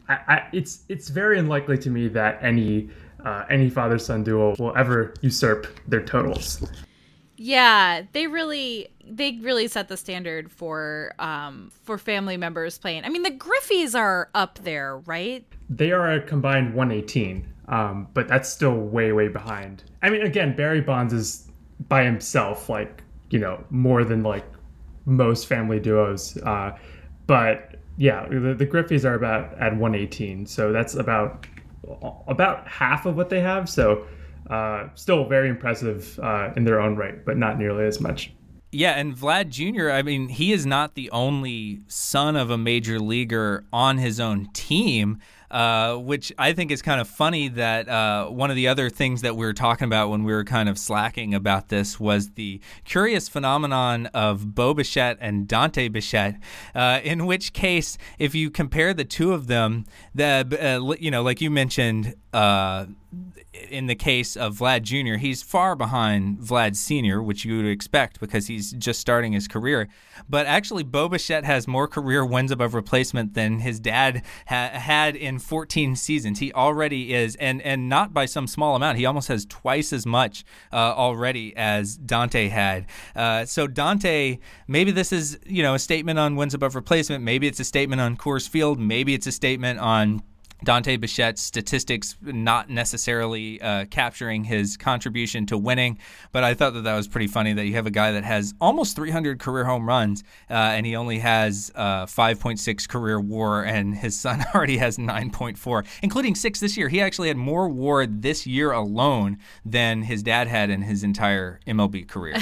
I, 0.09 0.15
I, 0.27 0.49
it's 0.53 0.85
it's 0.89 1.09
very 1.09 1.39
unlikely 1.39 1.79
to 1.79 1.91
me 1.91 2.09
that 2.09 2.43
any 2.43 2.91
uh, 3.25 3.45
any 3.51 3.71
father 3.71 3.99
son 3.99 4.25
duo 4.25 4.55
will 4.59 4.77
ever 4.77 5.15
usurp 5.21 5.67
their 5.87 6.03
totals. 6.03 6.67
Yeah, 7.43 8.03
they 8.13 8.27
really 8.27 8.89
they 9.03 9.39
really 9.41 9.67
set 9.67 9.89
the 9.89 9.97
standard 9.97 10.53
for 10.53 11.15
um 11.19 11.73
for 11.85 11.97
family 11.97 12.37
members 12.37 12.79
playing. 12.79 13.05
I 13.05 13.09
mean, 13.09 13.23
the 13.23 13.31
Griffeys 13.31 13.99
are 13.99 14.29
up 14.35 14.59
there, 14.63 14.99
right? 14.99 15.47
They 15.71 15.91
are 15.91 16.13
a 16.13 16.21
combined 16.21 16.75
118, 16.75 17.49
um, 17.69 18.09
but 18.13 18.29
that's 18.29 18.49
still 18.49 18.75
way 18.75 19.13
way 19.13 19.29
behind. 19.29 19.85
I 20.03 20.11
mean, 20.11 20.21
again, 20.21 20.55
Barry 20.55 20.83
Bonds 20.83 21.15
is 21.15 21.49
by 21.89 22.05
himself, 22.05 22.69
like 22.69 23.03
you 23.31 23.39
know, 23.39 23.65
more 23.71 24.05
than 24.05 24.23
like 24.23 24.45
most 25.07 25.47
family 25.47 25.81
duos. 25.81 26.37
Uh, 26.39 26.77
but 27.27 27.77
yeah, 27.97 28.27
the, 28.29 28.55
the 28.55 28.67
Griffeys 28.67 29.05
are 29.05 29.15
about 29.15 29.55
at 29.55 29.77
118, 29.77 30.45
so 30.45 30.73
that's 30.73 30.95
about 30.95 31.47
about 32.27 32.69
half 32.69 33.07
of 33.07 33.17
what 33.17 33.31
they 33.31 33.41
have. 33.41 33.69
So 33.69 34.07
uh, 34.49 34.89
still 34.95 35.25
very 35.27 35.49
impressive 35.49 36.19
uh, 36.23 36.51
in 36.57 36.65
their 36.65 36.81
own 36.81 36.97
right, 36.97 37.25
but 37.25 37.37
not 37.37 37.59
nearly 37.59 37.87
as 37.87 38.01
much. 38.01 38.33
Yeah, 38.73 38.93
and 38.93 39.17
Vlad 39.17 39.49
Jr., 39.49 39.91
I 39.91 40.03
mean, 40.03 40.29
he 40.29 40.53
is 40.53 40.65
not 40.65 40.95
the 40.95 41.11
only 41.11 41.81
son 41.89 42.37
of 42.37 42.51
a 42.51 42.59
major 42.59 43.01
leaguer 43.01 43.65
on 43.73 43.99
his 43.99 44.21
own 44.21 44.49
team. 44.53 45.19
Uh, 45.51 45.97
which 45.97 46.33
I 46.39 46.53
think 46.53 46.71
is 46.71 46.81
kind 46.81 47.01
of 47.01 47.09
funny 47.09 47.49
that 47.49 47.89
uh, 47.89 48.27
one 48.29 48.51
of 48.51 48.57
the 48.57 48.69
other 48.69 48.89
things 48.89 49.23
that 49.23 49.35
we 49.35 49.45
were 49.45 49.53
talking 49.53 49.85
about 49.85 50.09
when 50.09 50.23
we 50.23 50.33
were 50.33 50.45
kind 50.45 50.69
of 50.69 50.79
slacking 50.79 51.35
about 51.35 51.71
this 51.71 51.99
was 51.99 52.31
the 52.33 52.61
curious 52.85 53.29
phenomenon 53.29 54.07
of 54.07 54.55
Beau 54.55 54.75
Bichette 54.75 55.19
and 55.21 55.49
Dante 55.49 55.89
Bichette, 55.89 56.37
uh, 56.73 57.01
in 57.03 57.27
which 57.27 57.53
case, 57.53 57.99
if 58.19 58.33
you 58.33 58.49
compare 58.49 58.95
the 58.95 59.05
two 59.05 59.33
of 59.33 59.49
them, 59.49 59.87
the 60.15 60.57
uh, 60.61 60.95
you 61.01 61.11
know, 61.11 61.23
like 61.23 61.41
you 61.41 61.51
mentioned, 61.51 62.15
uh, 62.33 62.87
in 63.53 63.87
the 63.87 63.95
case 63.95 64.37
of 64.37 64.59
Vlad 64.59 64.83
Jr., 64.83 65.19
he's 65.19 65.43
far 65.43 65.75
behind 65.75 66.39
Vlad 66.39 66.77
Sr., 66.77 67.21
which 67.23 67.45
you 67.45 67.57
would 67.57 67.67
expect 67.67 68.21
because 68.21 68.47
he's 68.47 68.73
just 68.73 69.01
starting 69.01 69.33
his 69.33 69.49
career. 69.49 69.89
But 70.29 70.47
actually, 70.47 70.85
Bo 70.85 71.11
has 71.11 71.67
more 71.67 71.89
career 71.89 72.25
wins 72.25 72.53
above 72.53 72.75
replacement 72.75 73.35
than 73.35 73.61
his 73.61 73.81
dad 73.81 74.23
ha- 74.47 74.71
had 74.73 75.17
in 75.17 75.39
14 75.41 75.97
seasons. 75.97 76.39
He 76.39 76.53
already 76.53 77.13
is, 77.13 77.35
and 77.37 77.61
and 77.63 77.89
not 77.89 78.15
by 78.15 78.27
some 78.27 78.47
small 78.47 78.77
amount. 78.77 78.99
He 78.99 79.07
almost 79.07 79.29
has 79.29 79.45
twice 79.47 79.93
as 79.93 80.07
much 80.07 80.45
uh, 80.73 80.77
already 80.77 81.57
as 81.57 81.97
Dante 81.97 82.49
had. 82.49 82.87
Uh, 83.17 83.45
so 83.45 83.67
Dante, 83.67 84.39
maybe 84.69 84.93
this 84.93 85.13
is 85.13 85.39
you 85.45 85.63
know 85.63 85.75
a 85.75 85.79
statement 85.79 86.19
on 86.19 86.37
wins 86.37 86.55
above 86.55 86.77
replacement. 86.77 87.25
Maybe 87.25 87.49
it's 87.49 87.59
a 87.59 87.65
statement 87.65 88.01
on 88.01 88.17
Coors 88.17 88.49
Field. 88.49 88.79
Maybe 88.79 89.15
it's 89.15 89.27
a 89.27 89.33
statement 89.33 89.81
on 89.81 90.23
Dante 90.65 90.97
Bichette's 90.97 91.41
statistics 91.41 92.17
not 92.23 92.71
necessarily 92.71 93.61
uh, 93.61 93.87
capturing 93.87 94.45
his 94.45 94.77
contribution 94.77 95.47
to 95.47 95.59
winning, 95.59 95.99
but 96.33 96.45
I 96.45 96.55
thought 96.55 96.75
that 96.75 96.85
that 96.85 96.97
was 96.97 97.09
pretty 97.09 97.27
funny 97.27 97.53
that 97.53 97.67
you 97.67 97.75
have 97.75 97.87
a 97.87 97.91
guy 97.91 98.13
that 98.13 98.25
has 98.25 98.55
almost 98.61 98.97
300 98.97 99.39
career 99.39 99.65
home 99.65 99.87
runs 99.87 100.23
uh, 100.51 100.55
and 100.55 100.87
he 100.87 100.97
only 100.97 101.19
has 101.19 101.71
uh, 101.75 102.07
5.6 102.07 102.89
career 102.89 103.21
WAR, 103.21 103.65
and 103.65 103.95
his 103.95 104.19
son 104.19 104.45
already 104.55 104.79
has 104.79 104.99
9.4, 104.99 105.87
including 106.03 106.35
six 106.35 106.61
this 106.61 106.77
year. 106.77 106.89
He 106.89 107.01
actually 107.01 107.29
had 107.29 107.37
more 107.37 107.69
WAR 107.69 108.07
this 108.07 108.47
year 108.47 108.73
alone 108.73 109.39
than 109.65 110.03
his 110.03 110.23
dad 110.23 110.49
had 110.49 110.71
in 110.71 110.83
his 110.83 111.03
entire 111.03 111.61
MLB 111.67 112.07
career. 112.07 112.37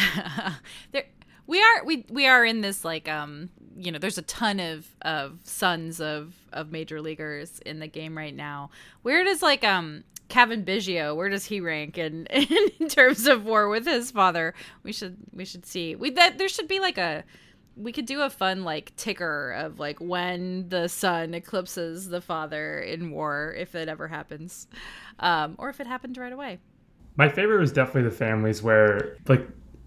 there, 0.92 1.04
we 1.46 1.60
are 1.62 1.84
we 1.84 2.04
we 2.10 2.26
are 2.26 2.44
in 2.44 2.60
this 2.60 2.84
like 2.84 3.08
um 3.08 3.48
you 3.78 3.92
know 3.92 3.98
there's 3.98 4.18
a 4.18 4.22
ton 4.22 4.58
of 4.60 4.86
of 5.02 5.38
sons 5.44 6.00
of 6.00 6.34
of 6.52 6.72
major 6.72 7.00
leaguers 7.00 7.60
in 7.64 7.78
the 7.78 7.86
game 7.86 8.16
right 8.16 8.34
now 8.34 8.70
where 9.02 9.24
does 9.24 9.40
like 9.42 9.64
um 9.64 10.04
Cavan 10.28 10.62
Biggio, 10.62 11.16
where 11.16 11.30
does 11.30 11.46
he 11.46 11.60
rank 11.60 11.96
in, 11.96 12.26
in 12.26 12.88
terms 12.88 13.26
of 13.26 13.44
war 13.44 13.68
with 13.68 13.86
his 13.86 14.10
father? 14.10 14.54
We 14.82 14.92
should 14.92 15.16
we 15.32 15.44
should 15.44 15.64
see. 15.64 15.94
We 15.94 16.10
that 16.10 16.38
there 16.38 16.48
should 16.48 16.68
be 16.68 16.80
like 16.80 16.98
a 16.98 17.24
we 17.76 17.92
could 17.92 18.06
do 18.06 18.20
a 18.22 18.30
fun 18.30 18.64
like 18.64 18.94
ticker 18.96 19.52
of 19.52 19.78
like 19.78 20.00
when 20.00 20.68
the 20.68 20.88
son 20.88 21.32
eclipses 21.32 22.08
the 22.08 22.20
father 22.20 22.80
in 22.80 23.10
war 23.10 23.54
if 23.56 23.74
it 23.74 23.88
ever 23.88 24.08
happens, 24.08 24.66
um, 25.20 25.54
or 25.58 25.70
if 25.70 25.80
it 25.80 25.86
happened 25.86 26.16
right 26.18 26.32
away. 26.32 26.58
My 27.16 27.28
favorite 27.28 27.60
was 27.60 27.72
definitely 27.72 28.10
the 28.10 28.16
families 28.16 28.62
where 28.62 29.16
like 29.28 29.46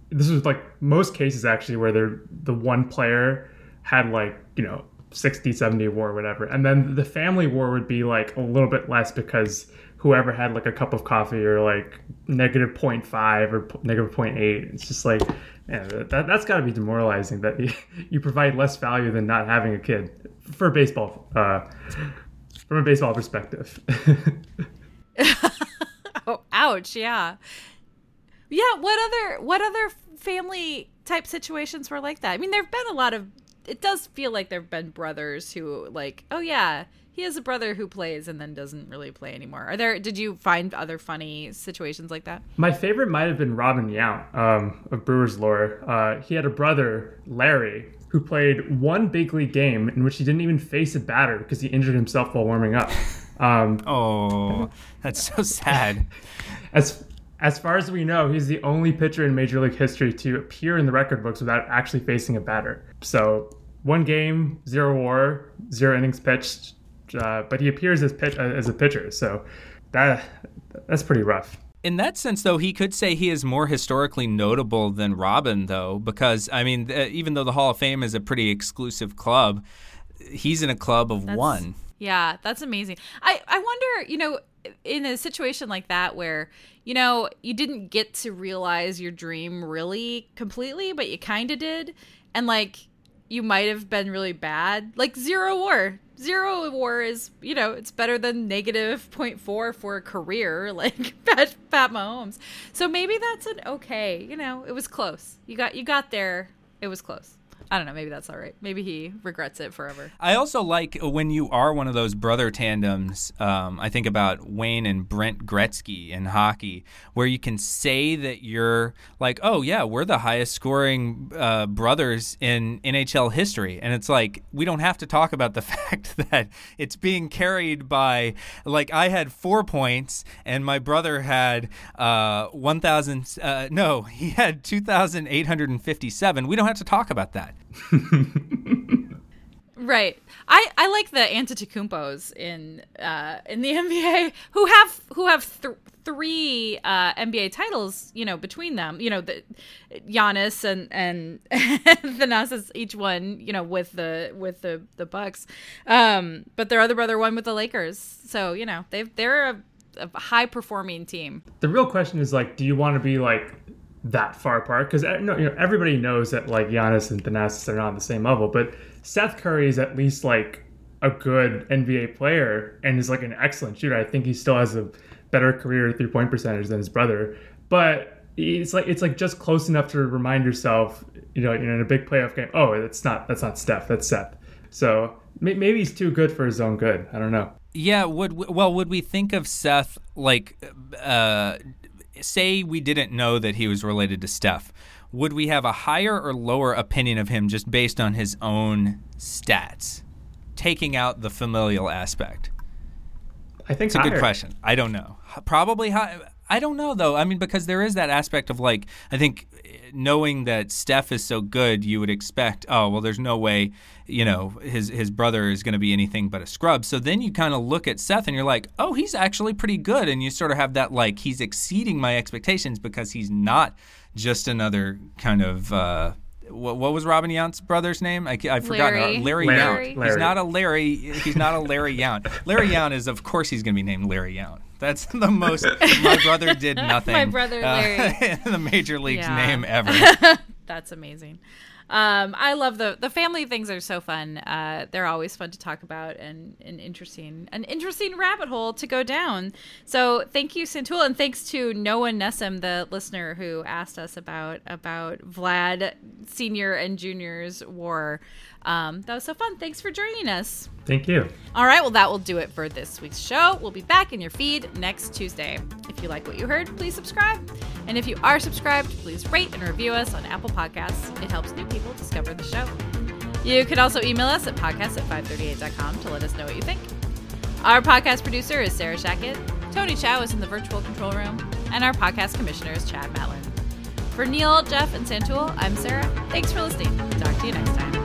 this 0.10 0.30
was 0.30 0.44
like 0.44 0.62
most 0.82 1.14
cases 1.14 1.46
actually 1.46 1.78
where 1.78 1.92
they're 1.92 2.22
the 2.44 2.54
one 2.54 2.88
player 2.88 3.51
had 3.84 4.10
like 4.10 4.38
you 4.56 4.64
know 4.64 4.86
60 5.12 5.52
70 5.52 5.88
war 5.90 6.14
whatever. 6.14 6.46
And 6.46 6.66
then 6.66 6.96
the 6.96 7.06
family 7.06 7.48
war 7.48 7.72
would 7.72 7.88
be 7.88 8.04
like 8.04 8.36
a 8.38 8.42
little 8.42 8.70
bit 8.70 8.90
less 8.90 9.12
because 9.12 9.72
whoever 9.98 10.32
had 10.32 10.54
like 10.54 10.66
a 10.66 10.72
cup 10.72 10.94
of 10.94 11.04
coffee 11.04 11.44
or 11.46 11.62
like 11.62 12.00
negative 12.28 12.70
0.5 12.70 13.52
or 13.52 13.68
negative 13.84 14.12
0.8 14.16 14.74
it's 14.74 14.88
just 14.88 15.06
like 15.06 15.22
yeah, 15.70 15.84
that, 15.84 16.26
that's 16.28 16.44
got 16.44 16.58
to 16.58 16.64
be 16.64 16.72
demoralizing 16.72 17.42
that 17.42 17.60
you, 17.60 17.72
you 18.10 18.20
provide 18.20 18.56
less 18.56 18.78
value 18.78 19.12
than 19.12 19.28
not 19.28 19.48
having 19.48 19.76
a 19.76 19.80
kid 19.80 20.30
for 20.52 20.70
baseball 20.72 21.28
uh, 21.36 21.62
from 22.68 22.78
a 22.78 22.82
baseball 22.82 23.14
perspective. 23.14 23.80
Oh 26.28 26.42
ouch 26.52 26.96
yeah. 26.96 27.38
Yeah 28.50 28.76
what 28.80 29.00
other 29.00 29.42
what 29.42 29.62
other 29.62 29.90
family 30.18 30.92
type 31.04 31.26
situations 31.26 31.90
were 31.90 32.00
like 32.00 32.20
that? 32.22 32.32
I 32.32 32.38
mean 32.38 32.52
there 32.52 32.62
have 32.62 32.72
been 32.72 32.88
a 32.92 32.94
lot 32.94 33.14
of 33.14 33.28
it 33.68 33.82
does 33.82 34.07
feel 34.07 34.32
like 34.32 34.49
there 34.49 34.62
have 34.62 34.70
been 34.70 34.89
brothers 34.89 35.53
who 35.53 35.88
like, 35.89 36.24
oh 36.32 36.39
yeah, 36.39 36.86
he 37.12 37.24
has 37.24 37.36
a 37.36 37.41
brother 37.41 37.74
who 37.74 37.88
plays 37.88 38.28
and 38.28 38.39
then 38.39 38.53
doesn't 38.53 38.89
really 38.89 39.12
play 39.12 39.34
anymore. 39.36 39.66
Are 39.66 39.78
there? 39.78 39.99
Did 39.99 40.18
you 40.18 40.36
find 40.36 40.74
other 40.74 40.97
funny 40.97 41.51
situations 41.51 42.09
like 42.09 42.24
that? 42.24 42.41
My 42.57 42.72
favorite 42.72 43.09
might 43.09 43.28
have 43.28 43.38
been 43.38 43.55
Robin 43.55 43.89
Yount 43.89 44.34
um, 44.36 44.88
of 44.91 45.03
Brewers 45.05 45.38
lore. 45.38 45.84
Uh, 45.89 46.22
he 46.22 46.36
had 46.36 46.45
a 46.45 46.49
brother 46.49 47.20
Larry 47.28 47.93
who 48.07 48.20
played 48.20 48.80
one 48.80 49.07
big 49.07 49.34
league 49.34 49.53
game 49.53 49.89
in 49.89 50.03
which 50.03 50.18
he 50.18 50.24
didn't 50.24 50.41
even 50.41 50.59
face 50.59 50.95
a 50.95 50.99
batter 50.99 51.38
because 51.38 51.62
he 51.62 51.68
injured 51.68 51.95
himself 51.95 52.34
while 52.34 52.45
warming 52.45 52.76
up. 52.76 52.91
Um, 53.39 53.80
oh, 53.88 54.70
that's 55.01 55.34
so 55.34 55.43
sad. 55.43 56.05
as 56.74 57.03
as 57.42 57.58
far 57.58 57.78
as 57.78 57.89
we 57.89 58.06
know, 58.06 58.32
he's 58.32 58.48
the 58.48 58.62
only 58.62 58.92
pitcher 58.92 59.26
in 59.26 59.34
Major 59.34 59.60
League 59.60 59.76
history 59.76 60.14
to 60.14 60.38
appear 60.38 60.78
in 60.78 60.86
the 60.86 60.92
record 60.92 61.24
books 61.24 61.39
without 61.39 61.68
actually 61.70 62.02
facing 62.02 62.38
a 62.38 62.42
batter. 62.42 62.86
So 63.02 63.50
one 63.84 64.04
game, 64.04 64.62
zero 64.68 64.96
WAR, 65.02 65.50
zero 65.74 65.98
innings 65.98 66.20
pitched, 66.20 66.76
uh, 67.16 67.44
but 67.50 67.60
he 67.60 67.68
appears 67.68 68.04
as 68.04 68.14
pitch, 68.14 68.38
uh, 68.38 68.44
as 68.44 68.70
a 68.70 68.74
pitcher. 68.74 69.10
So 69.10 69.44
that 69.92 70.24
that's 70.88 71.04
pretty 71.04 71.24
rough. 71.24 71.58
In 71.84 71.98
that 71.98 72.16
sense, 72.16 72.44
though, 72.44 72.60
he 72.60 72.74
could 72.74 72.94
say 72.94 73.16
he 73.16 73.32
is 73.32 73.44
more 73.44 73.66
historically 73.66 74.28
notable 74.28 74.92
than 74.92 75.16
Robin, 75.16 75.66
though, 75.66 75.98
because 75.98 76.48
I 76.54 76.64
mean, 76.64 76.92
uh, 76.92 77.08
even 77.10 77.34
though 77.34 77.44
the 77.44 77.54
Hall 77.54 77.72
of 77.72 77.78
Fame 77.78 78.04
is 78.04 78.14
a 78.14 78.20
pretty 78.20 78.52
exclusive 78.52 79.16
club, 79.16 79.66
he's 80.30 80.62
in 80.62 80.70
a 80.70 80.76
club 80.76 81.12
of 81.12 81.26
that's, 81.26 81.38
one. 81.38 81.74
Yeah, 81.98 82.38
that's 82.44 82.62
amazing. 82.62 82.98
I 83.24 83.42
I 83.48 83.58
wonder, 83.58 84.12
you 84.12 84.20
know, 84.20 84.39
in 84.84 85.05
a 85.05 85.18
situation 85.18 85.70
like 85.70 85.88
that 85.88 86.16
where 86.16 86.49
you 86.84 86.93
know 86.93 87.30
you 87.41 87.53
didn't 87.53 87.88
get 87.88 88.14
to 88.14 88.32
realize 88.32 89.01
your 89.01 89.12
dream 89.12 89.64
really 89.64 90.30
completely 90.36 90.93
but 90.93 91.09
you 91.09 91.18
kind 91.18 91.49
of 91.51 91.59
did 91.59 91.93
and 92.34 92.47
like 92.47 92.88
you 93.32 93.41
might 93.41 93.70
have 93.70 93.89
been 93.89 94.12
really 94.12 94.34
bad. 94.34 94.91
Like 94.97 95.16
zero 95.16 95.55
war. 95.55 96.01
Zero 96.20 96.70
war 96.70 97.01
is 97.01 97.32
you 97.41 97.55
know 97.55 97.72
it's 97.72 97.89
better 97.89 98.18
than 98.18 98.49
negative 98.49 99.09
0.4 99.09 99.74
for 99.74 99.95
a 99.95 100.01
career 100.01 100.74
like 100.76 101.14
pat, 101.26 101.55
pat 101.72 101.91
mahomes. 101.91 102.38
So 102.74 102.89
maybe 102.89 103.18
that's 103.18 103.45
an 103.45 103.62
okay 103.66 104.22
you 104.30 104.36
know 104.36 104.66
it 104.68 104.74
was 104.74 104.88
close. 104.88 105.38
You 105.47 105.55
got 105.55 105.76
you 105.76 105.84
got 105.84 106.12
there. 106.12 106.49
It 106.82 106.89
was 106.89 107.01
close 107.01 107.38
I 107.72 107.78
don't 107.78 107.86
know. 107.86 107.94
Maybe 107.94 108.10
that's 108.10 108.30
all 108.30 108.38
right. 108.38 108.54
Maybe 108.60 108.84
he 108.84 109.14
regrets 109.24 109.62
it 109.62 109.74
forever. 109.74 110.12
I 110.20 110.36
also 110.36 110.62
like 110.62 110.98
when 111.02 111.32
you 111.32 111.50
are 111.52 111.74
one 111.74 111.88
of 111.88 111.94
those 111.94 112.14
brother 112.14 112.52
tandems. 112.52 113.32
Um, 113.40 113.80
I 113.80 113.88
think 113.88 114.06
about 114.06 114.50
Wayne 114.50 114.86
and 114.86 115.08
Brent 115.08 115.46
Gretzky 115.46 116.10
in 116.10 116.26
hockey, 116.26 116.84
where 117.14 117.26
you 117.26 117.40
can 117.40 117.58
say 117.58 118.18
that 118.18 118.44
you're 118.44 118.94
like, 119.22 119.40
oh 119.42 119.62
yeah, 119.62 119.86
we're 119.86 120.04
the 120.04 120.18
highest 120.18 120.52
scoring 120.52 121.32
uh, 121.34 121.66
brothers 121.66 122.36
in 122.42 122.82
NHL 122.82 123.32
history, 123.32 123.80
and 123.82 123.94
it's 123.94 124.10
like 124.10 124.44
we 124.52 124.66
don't 124.66 124.80
have 124.80 124.98
to 124.98 125.06
talk 125.06 125.32
about 125.32 125.54
the 125.54 125.62
fact 125.62 126.18
that 126.30 126.50
it's 126.78 126.98
being 126.98 127.30
carried 127.30 127.88
by 127.88 128.34
like 128.66 128.92
I 128.92 129.08
had 129.08 129.32
four 129.32 129.64
points 129.64 130.26
and 130.44 130.66
my 130.66 130.78
brother 130.78 131.22
had 131.22 131.70
uh, 131.98 132.48
one 132.48 132.82
thousand. 132.82 133.38
Uh, 133.42 133.70
no, 133.72 134.02
he 134.02 134.32
had 134.32 134.62
two 134.66 134.82
thousand 134.82 135.28
eight 135.28 135.48
hundred 135.48 135.70
and 135.70 135.82
fifty-seven. 135.82 136.48
We 136.48 136.58
don't 136.58 136.68
have 136.68 136.78
to 136.80 136.84
talk 136.84 137.10
about 137.10 137.32
that. 137.32 137.56
Right. 139.82 140.22
I, 140.48 140.68
I 140.78 140.88
like 140.90 141.10
the 141.10 141.18
Antetokounmpos 141.20 142.36
in 142.36 142.84
uh, 143.00 143.40
in 143.48 143.62
the 143.62 143.70
NBA 143.72 144.32
who 144.52 144.66
have 144.68 145.02
who 145.16 145.28
have 145.28 145.62
th- 145.62 145.76
three 146.06 146.80
uh, 146.84 147.14
NBA 147.16 147.52
titles, 147.52 148.12
you 148.14 148.24
know, 148.24 148.38
between 148.38 148.76
them. 148.76 149.02
You 149.02 149.10
know, 149.10 149.22
the 149.22 149.44
Giannis 150.08 150.64
and 150.64 150.88
and 150.92 151.40
Thanasis 151.52 152.70
each 152.76 152.94
one, 152.94 153.40
you 153.40 153.54
know, 153.54 153.64
with 153.64 153.94
the 153.94 154.32
with 154.36 154.62
the 154.62 154.84
the 154.98 155.08
Bucks. 155.08 155.48
Um, 155.88 156.46
but 156.56 156.70
their 156.70 156.80
other 156.80 156.96
brother 156.96 157.18
won 157.18 157.34
with 157.36 157.46
the 157.46 157.54
Lakers. 157.54 157.98
So 157.98 158.54
you 158.54 158.68
know, 158.68 158.86
they 158.92 159.04
they're 159.04 159.50
a, 159.50 159.62
a 159.98 160.20
high 160.20 160.46
performing 160.46 161.08
team. 161.08 161.42
The 161.62 161.70
real 161.70 161.88
question 161.88 162.20
is 162.20 162.32
like, 162.34 162.56
do 162.56 162.66
you 162.66 162.76
want 162.76 162.96
to 162.96 163.00
be 163.00 163.18
like 163.18 163.56
that 164.04 164.36
far 164.36 164.58
apart 164.58 164.89
because 164.89 165.04
you 165.04 165.20
know 165.20 165.56
everybody 165.58 165.95
knows 165.95 166.32
that 166.32 166.47
like 166.47 166.68
Giannis 166.70 167.12
and 167.12 167.24
Thanasis 167.24 167.68
are 167.70 167.76
not 167.76 167.88
on 167.89 167.95
the 167.95 168.02
same 168.02 168.24
level, 168.24 168.47
but 168.47 168.74
Seth 169.04 169.38
Curry 169.38 169.68
is 169.68 169.78
at 169.78 169.95
least 169.95 170.24
like 170.24 170.64
a 171.02 171.10
good 171.10 171.68
NBA 171.70 172.16
player 172.16 172.80
and 172.84 172.99
is 172.99 173.10
like 173.10 173.24
an 173.24 173.36
excellent 173.39 173.78
shooter. 173.78 173.95
I 173.95 174.04
think 174.04 174.26
he 174.26 174.34
still 174.34 174.58
has 174.58 174.76
a 174.76 174.89
better 175.32 175.54
career 175.54 175.91
three 175.91 176.08
point 176.08 176.32
percentage 176.32 176.68
than 176.68 176.78
his 176.78 176.89
brother, 176.89 177.38
but 177.70 178.24
it's 178.38 178.74
like 178.74 178.88
it's 178.88 179.02
like 179.02 179.18
just 179.18 179.39
close 179.39 179.70
enough 179.70 179.91
to 179.91 179.99
remind 179.99 180.45
yourself, 180.45 181.04
you 181.36 181.41
know, 181.41 181.54
in 181.54 181.82
a 181.82 181.86
big 181.86 182.06
playoff 182.06 182.36
game. 182.36 182.49
Oh, 182.54 182.80
that's 182.82 183.04
not 183.04 183.28
that's 183.28 183.41
not 183.41 183.58
Steph, 183.58 183.88
that's 183.88 184.08
Seth. 184.08 184.36
So 184.70 185.16
maybe 185.39 185.80
he's 185.80 185.93
too 185.93 186.12
good 186.12 186.32
for 186.32 186.45
his 186.45 186.62
own 186.62 186.78
good. 186.78 187.08
I 187.14 187.20
don't 187.20 187.32
know. 187.32 187.52
Yeah, 187.74 188.06
would 188.06 188.34
well 188.34 188.74
would 188.74 188.89
we 188.89 189.02
think 189.02 189.34
of 189.34 189.47
Seth 189.47 189.97
like 190.16 190.64
uh 191.02 191.58
say 192.24 192.64
we 192.64 192.80
didn't 192.80 193.12
know 193.12 193.40
that 193.40 193.56
he 193.56 193.68
was 193.68 193.84
related 193.84 194.22
to 194.22 194.28
Steph, 194.28 194.72
would 195.12 195.34
we 195.34 195.48
have 195.48 195.66
a 195.66 195.72
higher 195.72 196.20
or 196.20 196.34
lower 196.34 196.74
opinion 196.74 197.18
of 197.18 197.30
him 197.30 197.48
just 197.48 197.70
based 197.70 198.00
on 198.00 198.14
his 198.14 198.38
own 198.42 199.04
stats, 199.18 200.04
taking 200.56 200.96
out 200.96 201.22
the 201.22 201.30
familial 201.30 201.90
aspect? 201.90 202.52
I 203.68 203.74
think 203.74 203.90
it's 203.90 203.96
a 203.96 204.10
good 204.10 204.20
question. 204.20 204.54
I 204.64 204.76
don't 204.76 204.92
know. 204.92 205.18
Probably 205.46 205.92
high. 205.92 206.20
I 206.52 206.60
don't 206.60 206.76
know 206.76 206.93
though. 206.93 207.16
I 207.16 207.24
mean, 207.24 207.38
because 207.38 207.66
there 207.66 207.82
is 207.82 207.93
that 207.93 208.10
aspect 208.10 208.49
of 208.49 208.60
like 208.60 208.86
I 209.10 209.18
think 209.18 209.47
knowing 209.93 210.43
that 210.43 210.70
Steph 210.70 211.14
is 211.14 211.24
so 211.24 211.39
good, 211.39 211.86
you 211.86 212.02
would 212.02 212.10
expect, 212.10 212.66
oh 212.68 212.89
well, 212.89 212.99
there's 212.99 213.20
no 213.20 213.38
way, 213.38 213.72
you 214.06 214.26
know, 214.26 214.49
his 214.62 214.89
his 214.89 215.10
brother 215.10 215.49
is 215.49 215.64
going 215.64 215.74
to 215.74 215.80
be 215.80 215.93
anything 215.93 216.28
but 216.28 216.41
a 216.41 216.45
scrub. 216.45 216.84
So 216.84 216.99
then 216.99 217.22
you 217.22 217.32
kind 217.32 217.54
of 217.54 217.64
look 217.64 217.88
at 217.88 218.02
Seth 218.02 218.28
and 218.28 218.36
you're 218.36 218.45
like, 218.45 218.68
oh, 218.78 218.91
he's 218.93 219.16
actually 219.16 219.54
pretty 219.54 219.78
good, 219.78 220.10
and 220.10 220.22
you 220.22 220.30
sort 220.30 220.52
of 220.52 220.58
have 220.58 220.74
that 220.74 220.91
like 220.91 221.20
he's 221.20 221.39
exceeding 221.39 221.97
my 221.97 222.18
expectations 222.18 222.80
because 222.80 223.14
he's 223.14 223.32
not 223.32 223.74
just 224.14 224.49
another 224.49 224.99
kind 225.18 225.41
of. 225.41 225.72
Uh, 225.72 226.14
what, 226.52 226.78
what, 226.78 226.93
was 226.93 227.06
Robin 227.06 227.30
Yount's 227.32 227.60
brother's 227.60 228.02
name? 228.02 228.28
I, 228.28 228.38
I 228.49 228.60
forgot. 228.60 228.93
Larry. 228.93 229.20
Larry, 229.20 229.45
Larry. 229.47 229.93
Yount. 229.93 229.97
Larry. 229.97 230.10
He's 230.10 230.18
not 230.18 230.38
a 230.38 230.43
Larry. 230.43 230.95
He's 230.95 231.36
not 231.36 231.54
a 231.56 231.60
Larry 231.60 231.97
Yount. 231.97 232.32
Larry 232.45 232.68
Yount 232.70 232.93
is, 232.93 233.08
of 233.08 233.24
course, 233.24 233.49
he's 233.49 233.64
going 233.64 233.74
to 233.74 233.80
be 233.80 233.84
named 233.84 234.06
Larry 234.06 234.36
Yount. 234.36 234.60
That's 234.80 235.06
the 235.06 235.30
most. 235.30 235.66
My 236.02 236.18
brother 236.24 236.54
did 236.54 236.76
nothing. 236.78 237.14
My 237.14 237.26
brother 237.26 237.62
Larry. 237.62 238.38
Uh, 238.45 238.49
the 238.52 238.58
major 238.60 238.99
leagues 238.99 239.28
Yeah. 239.28 239.36
name 239.36 239.66
ever. 239.68 239.91
That's 240.66 240.91
amazing. 240.91 241.39
Um, 241.92 242.34
I 242.38 242.54
love 242.54 242.78
the 242.78 242.98
the 243.00 243.10
family 243.10 243.46
things 243.46 243.70
are 243.70 243.82
so 243.82 244.00
fun. 244.00 244.38
Uh, 244.38 244.86
they're 244.92 245.06
always 245.06 245.36
fun 245.36 245.52
to 245.52 245.60
talk 245.60 245.84
about 245.84 246.16
and, 246.16 246.56
and 246.62 246.80
interesting, 246.80 247.50
an 247.52 247.66
interesting 247.66 248.18
rabbit 248.18 248.48
hole 248.48 248.72
to 248.74 248.88
go 248.88 249.04
down. 249.04 249.52
So 249.84 250.24
thank 250.32 250.56
you, 250.56 250.66
Santul, 250.66 251.06
and 251.06 251.18
thanks 251.18 251.44
to 251.50 251.74
Noah 251.74 252.12
Nessem, 252.12 252.62
the 252.62 252.88
listener 252.92 253.36
who 253.36 253.64
asked 253.66 254.00
us 254.00 254.16
about 254.16 254.62
about 254.66 255.20
Vlad 255.20 255.96
Senior 256.28 256.74
and 256.76 256.98
Junior's 256.98 257.64
war. 257.66 258.22
Um, 258.64 259.01
that 259.01 259.14
was 259.16 259.24
so 259.24 259.34
fun. 259.34 259.57
Thanks 259.57 259.82
for 259.82 259.91
joining 259.91 260.28
us. 260.28 260.70
Thank 260.86 261.07
you. 261.07 261.28
All 261.55 261.66
right, 261.66 261.82
well, 261.82 261.91
that 261.91 262.09
will 262.09 262.20
do 262.20 262.38
it 262.38 262.49
for 262.51 262.68
this 262.68 263.01
week's 263.01 263.20
show. 263.20 263.57
We'll 263.62 263.72
be 263.72 263.82
back 263.82 264.14
in 264.14 264.22
your 264.22 264.30
feed 264.32 264.70
next 264.78 265.14
Tuesday. 265.14 265.59
If 265.89 266.01
you 266.01 266.09
like 266.09 266.28
what 266.28 266.39
you 266.39 266.47
heard, 266.47 266.76
please 266.78 266.95
subscribe. 266.95 267.39
And 267.88 267.97
if 267.97 268.07
you 268.07 268.16
are 268.24 268.39
subscribed, 268.39 268.89
please 269.01 269.30
rate 269.32 269.53
and 269.53 269.64
review 269.64 269.93
us 269.93 270.14
on 270.14 270.26
Apple 270.26 270.49
Podcasts. 270.49 271.22
It 271.24 271.32
helps 271.32 271.51
new 271.51 271.66
people 271.66 271.93
discover 271.93 272.34
the 272.34 272.43
show. 272.43 272.68
You 273.43 273.66
can 273.66 273.80
also 273.80 274.01
email 274.01 274.28
us 274.28 274.47
at 274.47 274.55
podcast 274.55 274.97
at 274.97 275.26
538.com 275.26 275.99
to 275.99 276.09
let 276.09 276.24
us 276.24 276.36
know 276.38 276.45
what 276.45 276.55
you 276.55 276.62
think. 276.62 276.80
Our 277.64 277.82
podcast 277.82 278.24
producer 278.24 278.62
is 278.62 278.74
Sarah 278.74 278.97
Shachat. 278.97 279.72
Tony 279.72 279.95
Chow 279.95 280.22
is 280.22 280.34
in 280.34 280.39
the 280.39 280.47
virtual 280.47 280.82
control 280.82 281.12
room. 281.12 281.39
And 281.72 281.84
our 281.84 281.93
podcast 281.93 282.36
commissioner 282.36 282.72
is 282.72 282.89
Chad 282.89 283.09
Matlin. 283.14 283.43
For 284.12 284.26
Neil, 284.26 284.62
Jeff, 284.64 284.93
and 284.93 285.05
Santul, 285.05 285.53
I'm 285.57 285.76
Sarah. 285.76 286.03
Thanks 286.30 286.51
for 286.51 286.62
listening. 286.62 286.95
Talk 287.12 287.38
to 287.39 287.47
you 287.47 287.53
next 287.53 287.76
time. 287.78 288.01